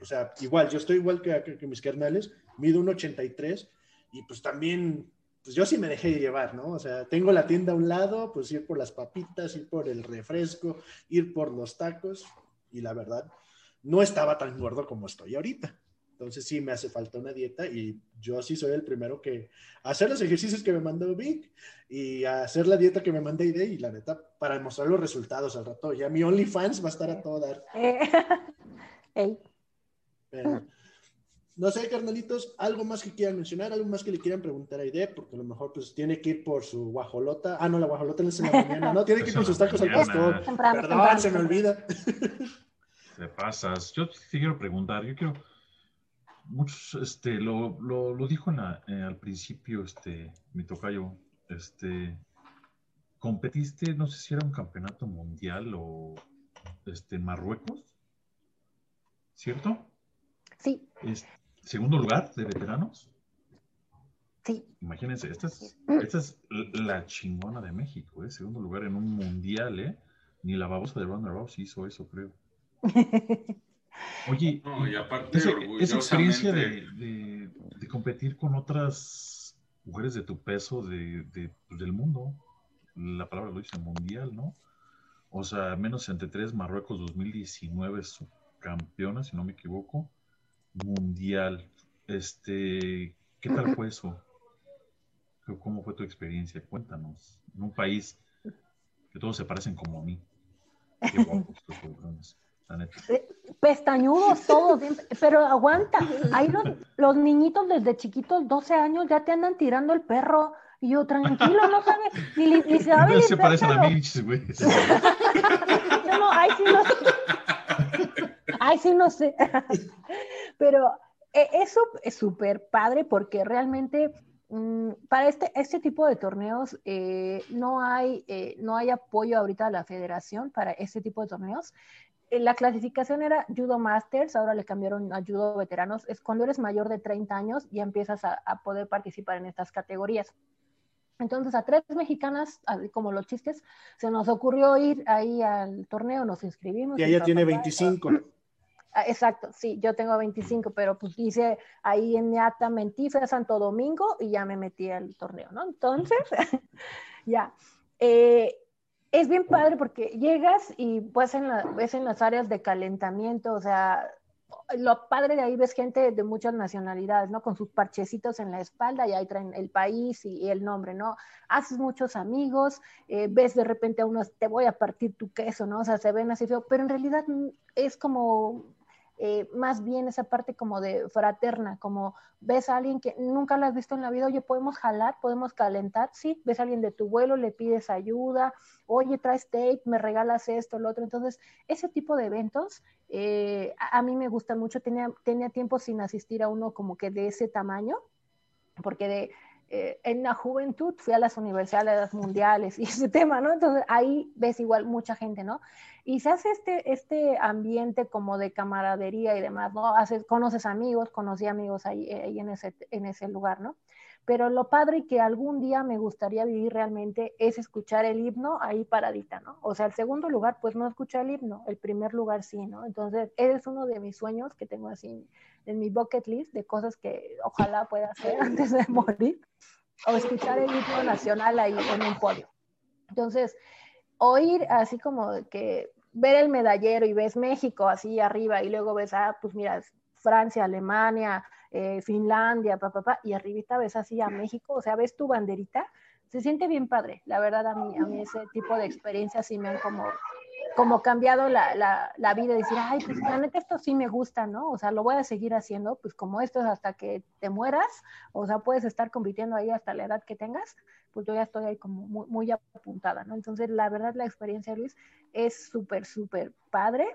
[0.00, 3.68] O sea, igual, yo estoy igual que, que mis carnales, mido un 83
[4.12, 5.10] y pues también,
[5.42, 6.70] pues yo sí me dejé llevar, ¿no?
[6.70, 9.88] O sea, tengo la tienda a un lado, pues ir por las papitas, ir por
[9.88, 10.78] el refresco,
[11.08, 12.26] ir por los tacos
[12.70, 13.30] y la verdad,
[13.82, 15.78] no estaba tan gordo como estoy ahorita.
[16.12, 19.50] Entonces sí me hace falta una dieta y yo sí soy el primero que
[19.84, 21.48] hacer los ejercicios que me mandó Vic
[21.88, 25.54] y hacer la dieta que me mandé Ide y la neta para mostrar los resultados
[25.54, 25.92] al rato.
[25.92, 27.64] Ya mi OnlyFans va a estar a todo dar.
[31.58, 34.84] no sé, carnalitos, algo más que quieran mencionar, algo más que le quieran preguntar a
[34.84, 37.58] Ide, porque a lo mejor pues tiene que ir por su guajolota.
[37.60, 39.58] Ah, no, la guajolota no es en la mañana, no, tiene que ir por sus
[39.58, 40.42] tacos al pastor.
[40.56, 41.84] Perdón, se me olvida.
[43.16, 43.92] Te pasas.
[43.92, 45.32] Yo te quiero preguntar, yo quiero
[46.44, 51.12] muchos, este, lo, lo, lo dijo eh, al principio, este, mi tocayo,
[51.48, 52.16] este,
[53.18, 56.14] competiste, no sé si era un campeonato mundial o,
[56.86, 57.82] este, en Marruecos,
[59.34, 59.90] ¿cierto?
[60.58, 60.88] Sí.
[61.68, 63.10] Segundo lugar de veteranos.
[64.44, 64.64] Sí.
[64.80, 68.30] Imagínense, esta es, esta es la chingona de México, ¿eh?
[68.30, 69.98] Segundo lugar en un mundial, ¿eh?
[70.42, 72.32] Ni la babosa de Ronda Rousey hizo eso, creo.
[74.30, 77.50] Oye, y aparte esa, experiencia de,
[77.90, 81.26] competir con otras mujeres de tu peso de,
[81.68, 82.34] pues, del mundo,
[82.94, 84.54] la palabra lo dice, mundial, ¿no?
[85.30, 90.08] O sea, menos entre tres, Marruecos 2019 subcampeona, si no me equivoco,
[90.74, 91.68] mundial.
[92.06, 94.16] Este, ¿qué tal fue eso?
[95.60, 96.62] ¿Cómo fue tu experiencia?
[96.68, 97.40] Cuéntanos.
[97.54, 98.18] En un país
[99.10, 100.20] que todos se parecen como a mí.
[101.00, 102.36] Qué guapos estos
[103.60, 104.82] Pestañudos todos,
[105.18, 105.98] pero aguanta.
[106.32, 106.52] Ahí
[106.96, 110.52] los, niñitos desde chiquitos, 12 años, ya te andan tirando el perro.
[110.80, 114.42] Y yo, tranquilo, no sabes, ni, ni se No se parecen a mí, güey.
[116.06, 116.94] no, no, ahí sí no sé.
[118.60, 119.34] Ahí sí no sé.
[120.58, 120.92] Pero
[121.32, 124.12] eh, eso es súper padre porque realmente
[124.48, 129.66] mm, para este, este tipo de torneos eh, no, hay, eh, no hay apoyo ahorita
[129.66, 131.72] de la federación para este tipo de torneos.
[132.30, 136.04] Eh, la clasificación era Judo Masters, ahora le cambiaron a Judo Veteranos.
[136.08, 140.34] Es cuando eres mayor de 30 años y empiezas a, poder participar en estas categorías.
[141.18, 142.60] Entonces a tres mexicanas,
[142.92, 143.64] como los chistes,
[143.96, 146.98] se nos ocurrió ir ahí al torneo, nos inscribimos.
[146.98, 148.10] Y ella tiene 25.
[148.10, 148.20] Ah,
[149.06, 153.58] exacto, sí, yo tengo 25, pero pues hice ahí en mi acta, mentí, a Santo
[153.58, 155.64] Domingo y ya me metí al torneo, ¿no?
[155.64, 156.18] Entonces,
[157.26, 157.52] ya.
[157.98, 158.54] Eh,
[159.10, 163.60] es bien padre porque llegas y pues en ves en las áreas de calentamiento, o
[163.60, 164.06] sea,
[164.76, 167.42] lo padre de ahí ves gente de muchas nacionalidades, ¿no?
[167.42, 171.16] Con sus parchecitos en la espalda y ahí traen el país y, el nombre, ¿no?
[171.48, 175.66] Haces muchos amigos, eh, ves de repente a unos, te voy a partir tu queso,
[175.66, 175.80] ¿no?
[175.80, 177.24] O sea, se ven así feo, pero en realidad
[177.74, 178.64] es como
[179.18, 183.66] eh, más bien esa parte como de fraterna, como ves a alguien que nunca la
[183.66, 186.92] has visto en la vida, oye, podemos jalar, podemos calentar, sí, ves a alguien de
[186.92, 188.54] tu vuelo, le pides ayuda,
[188.86, 191.02] oye, traes tape, me regalas esto, lo otro.
[191.02, 196.00] Entonces, ese tipo de eventos eh, a, mí me gustan mucho, tenía, tenía tiempo sin
[196.00, 197.96] asistir a uno como que de ese tamaño,
[198.82, 199.30] porque de,
[199.70, 203.52] eh, en la juventud fui a las universidades mundiales y ese tema, ¿no?
[203.52, 205.60] Entonces ahí ves igual mucha gente, ¿no?
[206.08, 209.94] Y se hace este, este ambiente como de camaradería y demás, ¿no?
[209.94, 213.76] Haces, conoces amigos, conocí amigos ahí, eh, ahí en, ese, en ese lugar, ¿no?
[214.24, 218.86] Pero lo padre que algún día me gustaría vivir realmente es escuchar el himno ahí
[218.86, 219.58] paradita, ¿no?
[219.60, 222.86] O sea, el segundo lugar, pues no escuchar el himno, el primer lugar sí, ¿no?
[222.86, 225.28] Entonces, es uno de mis sueños que tengo así
[225.66, 229.42] en mi bucket list de cosas que ojalá pueda hacer antes de morir,
[230.06, 232.48] o escuchar el himno nacional ahí en un podio.
[233.10, 233.54] Entonces,
[234.16, 239.12] oír así como que ver el medallero y ves México así arriba y luego ves,
[239.14, 239.82] ah, pues mira,
[240.14, 245.16] Francia, Alemania, eh, Finlandia, papá, pa, y arribita ves así a México, o sea, ves
[245.16, 245.86] tu banderita,
[246.28, 247.22] se siente bien padre.
[247.24, 250.04] La verdad, a mí, a mí ese tipo de experiencias sí me han como
[250.78, 254.46] como cambiado la, la, la, vida, decir, ay, pues la neta esto sí me gusta,
[254.46, 254.70] ¿no?
[254.70, 258.04] O sea, lo voy a seguir haciendo, pues como esto es hasta que te mueras,
[258.30, 260.76] o sea, puedes estar compitiendo ahí hasta la edad que tengas,
[261.12, 263.34] pues yo ya estoy ahí como muy, muy apuntada, ¿no?
[263.34, 264.96] Entonces, la verdad, la experiencia, Luis,
[265.32, 267.08] es súper, súper padre.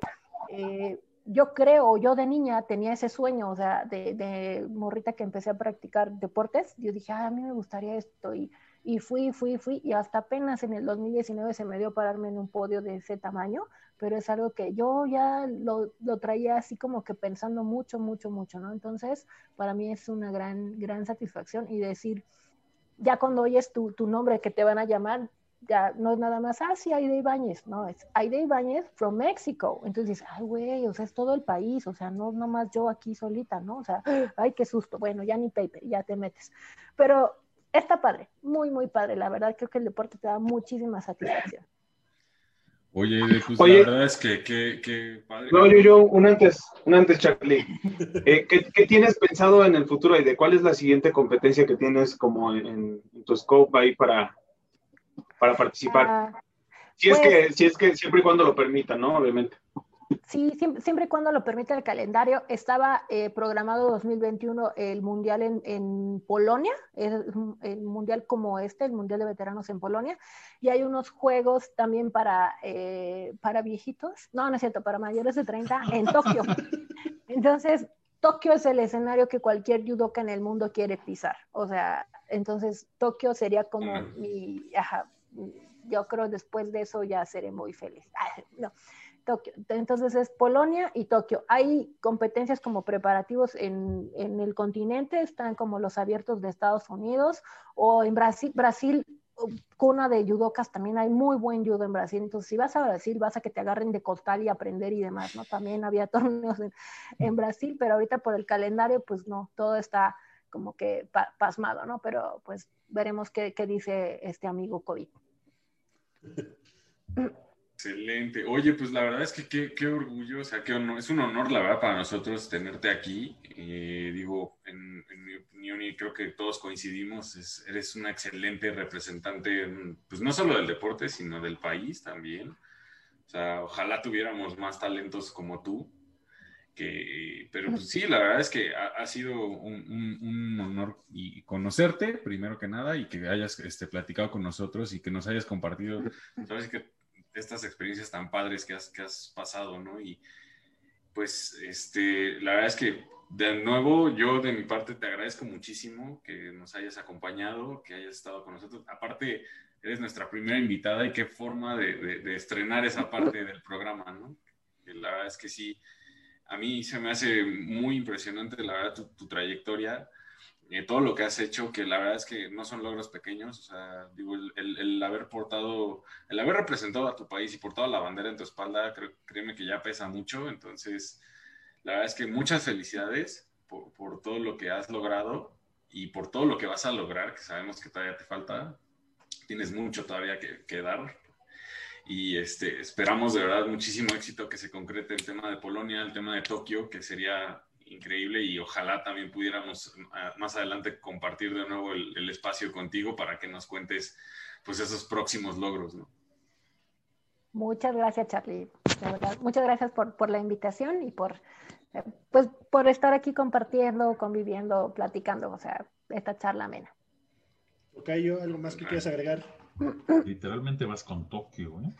[0.49, 5.23] Eh, yo creo, yo de niña tenía ese sueño, o sea, de, de morrita que
[5.23, 8.51] empecé a practicar deportes, yo dije, ay, a mí me gustaría esto, y
[8.83, 12.37] y fui, fui, fui, y hasta apenas en el 2019 se me dio pararme en
[12.37, 13.63] un podio de ese tamaño,
[13.97, 18.29] pero es algo que yo ya lo, lo, traía así como que pensando mucho, mucho,
[18.29, 18.73] mucho, ¿no?
[18.73, 22.25] Entonces, para mí es una gran, gran satisfacción y decir,
[22.97, 25.29] ya cuando oyes tu, tu nombre que te van a llamar,
[25.61, 29.81] ya no es nada más, ah, sí, Aide Ibáñez, no, es Aide Ibáñez from Mexico.
[29.85, 33.15] Entonces, ay, güey, o sea, es todo el país, o sea, no más yo aquí
[33.15, 33.77] solita, ¿no?
[33.77, 34.03] O sea,
[34.35, 36.51] ay, qué susto, bueno, ya ni paper, ya te metes.
[36.97, 37.42] Pero
[37.73, 41.65] está padre, muy, muy padre, la verdad, creo que el deporte te da muchísima satisfacción.
[42.95, 45.49] Oye, pues la verdad es que, que, padre.
[45.51, 47.65] No, yo, yo, un antes, un antes, Charlie.
[48.25, 51.75] Eh, ¿qué, tienes pensado en el futuro y de cuál es la siguiente competencia que
[51.75, 54.35] tienes como en, tu scope ahí para,
[55.39, 56.05] para participar?
[56.07, 56.43] Ah,
[56.95, 59.17] si es que, pues si es que siempre y cuando lo permitan, ¿no?
[59.17, 59.57] Obviamente.
[60.27, 62.43] Sí, siempre, y cuando lo permite el calendario.
[62.47, 69.25] Estaba eh, programado 2021 el Mundial en, Polonia, el, Mundial como este, el Mundial de
[69.25, 70.17] Veteranos en Polonia,
[70.61, 75.35] y hay unos juegos también para, eh, para viejitos, no, no es cierto, para mayores
[75.35, 76.43] de 30 en Tokio.
[77.27, 77.87] Entonces,
[78.19, 81.35] Tokio es el escenario que cualquier judoka en el mundo quiere pisar.
[81.51, 85.09] O sea, entonces Tokio sería como mi, ajá,
[85.89, 88.05] yo creo después de eso ya seré muy feliz.
[88.57, 88.71] no.
[89.23, 89.53] Tokio.
[89.69, 91.45] Entonces es Polonia y Tokio.
[91.47, 97.43] Hay competencias como preparativos en, el continente, están como los abiertos de Estados Unidos
[97.75, 99.05] o en Brasil, Brasil,
[99.77, 102.21] cuna de judocas, también hay muy buen judo en Brasil.
[102.21, 105.01] Entonces, si vas a Brasil, vas a que te agarren de costal y aprender y
[105.01, 105.43] demás, ¿no?
[105.45, 106.59] También había torneos
[107.17, 110.15] en, Brasil, pero ahorita por el calendario, pues no, todo está
[110.49, 111.09] como que
[111.39, 111.99] pasmado, ¿no?
[111.99, 115.07] Pero pues veremos qué, qué dice este amigo COVID.
[117.73, 118.45] Excelente.
[118.45, 121.51] Oye, pues la verdad es que qué, orgullo, o sea, qué honor, es un honor,
[121.51, 123.35] la verdad, para nosotros tenerte aquí.
[123.55, 129.67] Eh, digo, en, mi opinión, y creo que todos coincidimos, eres una excelente representante,
[130.07, 132.49] pues no solo del deporte, sino del país también.
[132.49, 135.91] O sea, ojalá tuviéramos más talentos como tú.
[136.75, 142.57] Que, pero pues sí, la verdad es que ha, sido un, honor y conocerte, primero
[142.57, 146.01] que nada, y que hayas este, platicado con nosotros y que nos hayas compartido,
[146.47, 146.93] sabes que
[147.33, 149.99] estas experiencias tan padres que has, que has pasado, ¿no?
[149.99, 150.19] Y
[151.13, 156.21] pues, este, la verdad es que de nuevo, yo de mi parte te agradezco muchísimo
[156.23, 158.83] que nos hayas acompañado, que hayas estado con nosotros.
[158.87, 159.43] Aparte,
[159.81, 164.37] eres nuestra primera invitada y qué forma de, de, estrenar esa parte del programa, ¿no?
[164.85, 165.79] la verdad es que sí,
[166.47, 170.07] a mí se me hace muy impresionante, la verdad, tu, tu trayectoria
[170.69, 173.59] eh, todo lo que has hecho, que la verdad es que no son logros pequeños,
[173.59, 177.99] o sea, digo, el, haber portado, el haber representado a tu país y portado la
[177.99, 178.93] bandera en tu espalda,
[179.25, 181.21] créeme que ya pesa mucho, entonces,
[181.83, 185.55] la verdad es que muchas felicidades por, todo lo que has logrado
[185.89, 188.79] y por todo lo que vas a lograr, que sabemos que todavía te falta,
[189.47, 191.17] tienes mucho todavía que, que dar,
[192.05, 196.11] y este, esperamos de verdad muchísimo éxito que se concrete el tema de Polonia, el
[196.11, 201.67] tema de Tokio, que sería increíble y ojalá también pudiéramos ah, más adelante compartir de
[201.67, 204.17] nuevo el, espacio contigo para que nos cuentes
[204.63, 206.09] pues esos próximos logros, ¿no?
[207.51, 208.71] Muchas gracias, Charlie.
[209.41, 211.39] muchas gracias por, por, la invitación y por,
[211.93, 216.93] eh, pues, por estar aquí compartiendo, conviviendo, platicando, o sea, esta charla amena.
[217.95, 219.43] Ok, yo, ¿algo más que quieras agregar?
[220.25, 221.93] Literalmente vas con Tokio, ¿eh?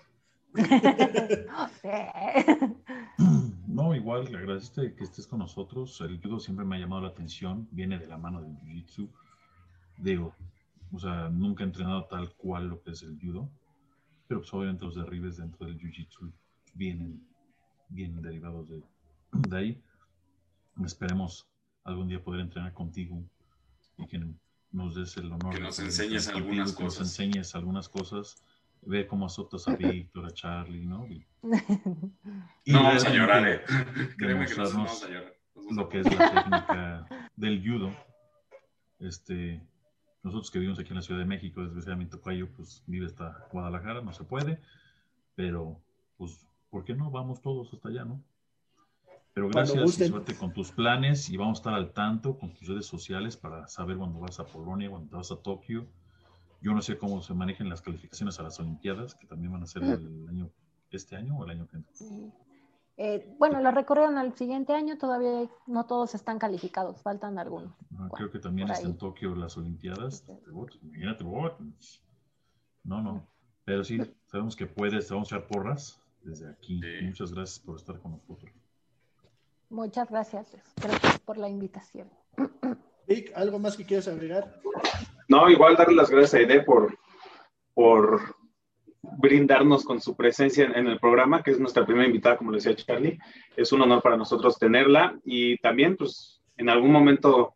[1.48, 1.70] No,
[3.96, 6.00] igual, le agradeciste que estés con nosotros.
[6.02, 9.10] El judo siempre me ha llamado la atención, viene de la mano del jiu-jitsu.
[9.98, 10.36] Digo,
[10.92, 13.50] o sea, nunca he entrenado tal cual lo que es el judo,
[14.28, 16.32] pero pues obviamente los derribes dentro del jiu-jitsu
[16.76, 17.26] vienen,
[17.90, 18.84] vienen derivados de,
[19.32, 19.82] de ahí.
[20.84, 21.48] Esperemos
[21.84, 23.24] algún día poder entrenar contigo
[23.98, 24.20] y que
[24.72, 25.56] nos des el honor.
[25.56, 26.78] Que nos enseñes algunas cosas.
[26.78, 28.44] Que nos enseñes algunas cosas
[28.86, 31.08] ve cómo azotas a Víctor, a Charlie, ¿no?
[31.08, 31.26] Y,
[32.72, 33.62] no vamos a llorar, ¿eh?
[34.18, 35.34] Créeme que no vamos a llorar.
[35.72, 37.92] Lo que es la técnica del judo.
[39.00, 39.62] Este,
[40.24, 44.02] nosotros que vivimos aquí en la Ciudad de México, desgraciadamente Tocayo, pues vive hasta Guadalajara,
[44.02, 44.62] no se puede,
[45.36, 45.82] pero
[46.18, 47.12] pues, ¿por qué no?
[47.12, 48.24] Vamos todos hasta allá, ¿no?
[49.34, 52.68] Pero gracias y suerte con tus planes y vamos a estar al tanto con tus
[52.68, 55.88] redes sociales para saber cuándo vas a Polonia, cuando vas a Tokio
[56.64, 59.68] yo no sé cómo se manejan las calificaciones a las Olimpiadas, que también van a
[59.68, 60.50] ser el año,
[60.92, 62.32] este año o el año que viene.
[62.96, 67.74] Eh, bueno, la recorrieron al siguiente año, todavía no todos están calificados, faltan algunos.
[67.98, 70.26] Ah, creo que también está en Tokio las Olimpiadas.
[70.84, 71.26] Imagínate,
[72.84, 73.28] No, no.
[73.66, 76.80] Pero sí, sabemos que puedes, vamos a echar porras desde aquí.
[77.02, 78.54] Muchas gracias por estar con nosotros.
[79.70, 80.48] Muchas gracias.
[80.82, 82.10] Gracias por la invitación.
[83.08, 84.62] Vic, ¿algo más que quieras agregar?
[85.34, 86.96] No, igual darle las gracias a Aide por,
[87.74, 88.36] por
[89.02, 92.76] brindarnos con su presencia en, el programa, que es nuestra primera invitada, como le decía
[92.76, 93.18] Charlie.
[93.58, 97.56] Es un honor para nosotros tenerla y también, pues, en algún momento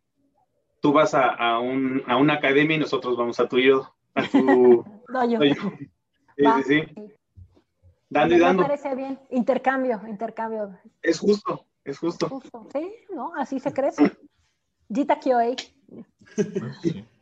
[0.80, 4.84] tú vas a, a, un, a una academia y nosotros vamos a tuyo, a tu,
[6.36, 6.82] Sí, sí, sí.
[8.10, 8.62] Dando y dando.
[8.62, 9.20] Me parece bien.
[9.30, 10.76] Intercambio, intercambio.
[11.00, 12.28] Es justo, es justo.
[12.28, 12.66] justo.
[12.72, 13.32] Sí, ¿no?
[13.36, 14.10] Así se crece.
[14.92, 15.54] Gita Kyoei.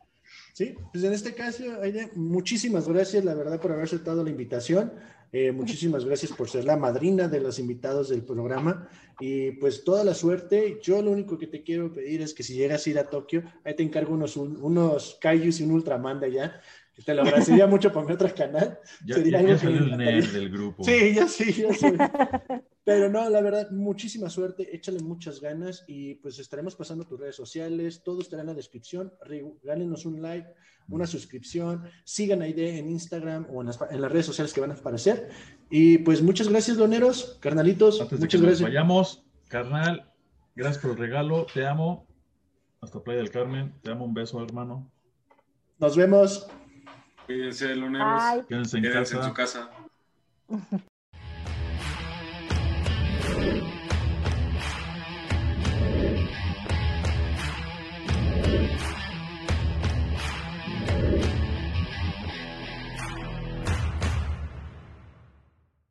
[0.57, 4.91] Sí, pues en este caso, Aide, muchísimas gracias, la verdad, por haber aceptado la invitación.
[5.31, 8.89] Eh, muchísimas gracias por ser la madrina de los invitados del programa
[9.19, 10.79] y pues toda la suerte.
[10.81, 13.43] Yo lo único que te quiero pedir es que si llegas a ir a Tokio,
[13.63, 16.61] ahí te encargo unos, unos Kaijus y un Ultraman de allá.
[16.91, 18.79] Que te lo agradecería mucho por mi otro canal.
[19.05, 20.83] Ya, ya, salió el nerd del grupo.
[20.83, 21.85] Sí, ya sí, ya sí.
[22.87, 27.35] Pero no, la verdad, muchísima suerte, échale muchas ganas y pues estaremos pasando tus redes
[27.35, 29.11] sociales, todo estará en la descripción.
[29.25, 30.47] Regálenos un like,
[30.87, 34.75] una suscripción, sigan a ID en Instagram o en las, redes sociales que van a
[34.75, 35.27] aparecer.
[35.69, 37.99] Y pues muchas gracias, doneros, carnalitos.
[37.99, 38.69] Antes muchas de gracias.
[38.69, 40.09] vayamos, carnal,
[40.55, 42.07] gracias por el regalo, te amo.
[42.79, 44.89] Hasta Playa del Carmen, te amo, un beso, hermano.
[45.77, 46.47] Nos vemos.
[47.25, 48.23] Cuídense, loneros.
[48.33, 48.45] Bye.
[48.47, 49.17] Quédense en Quédense casa.
[49.17, 49.69] en su casa.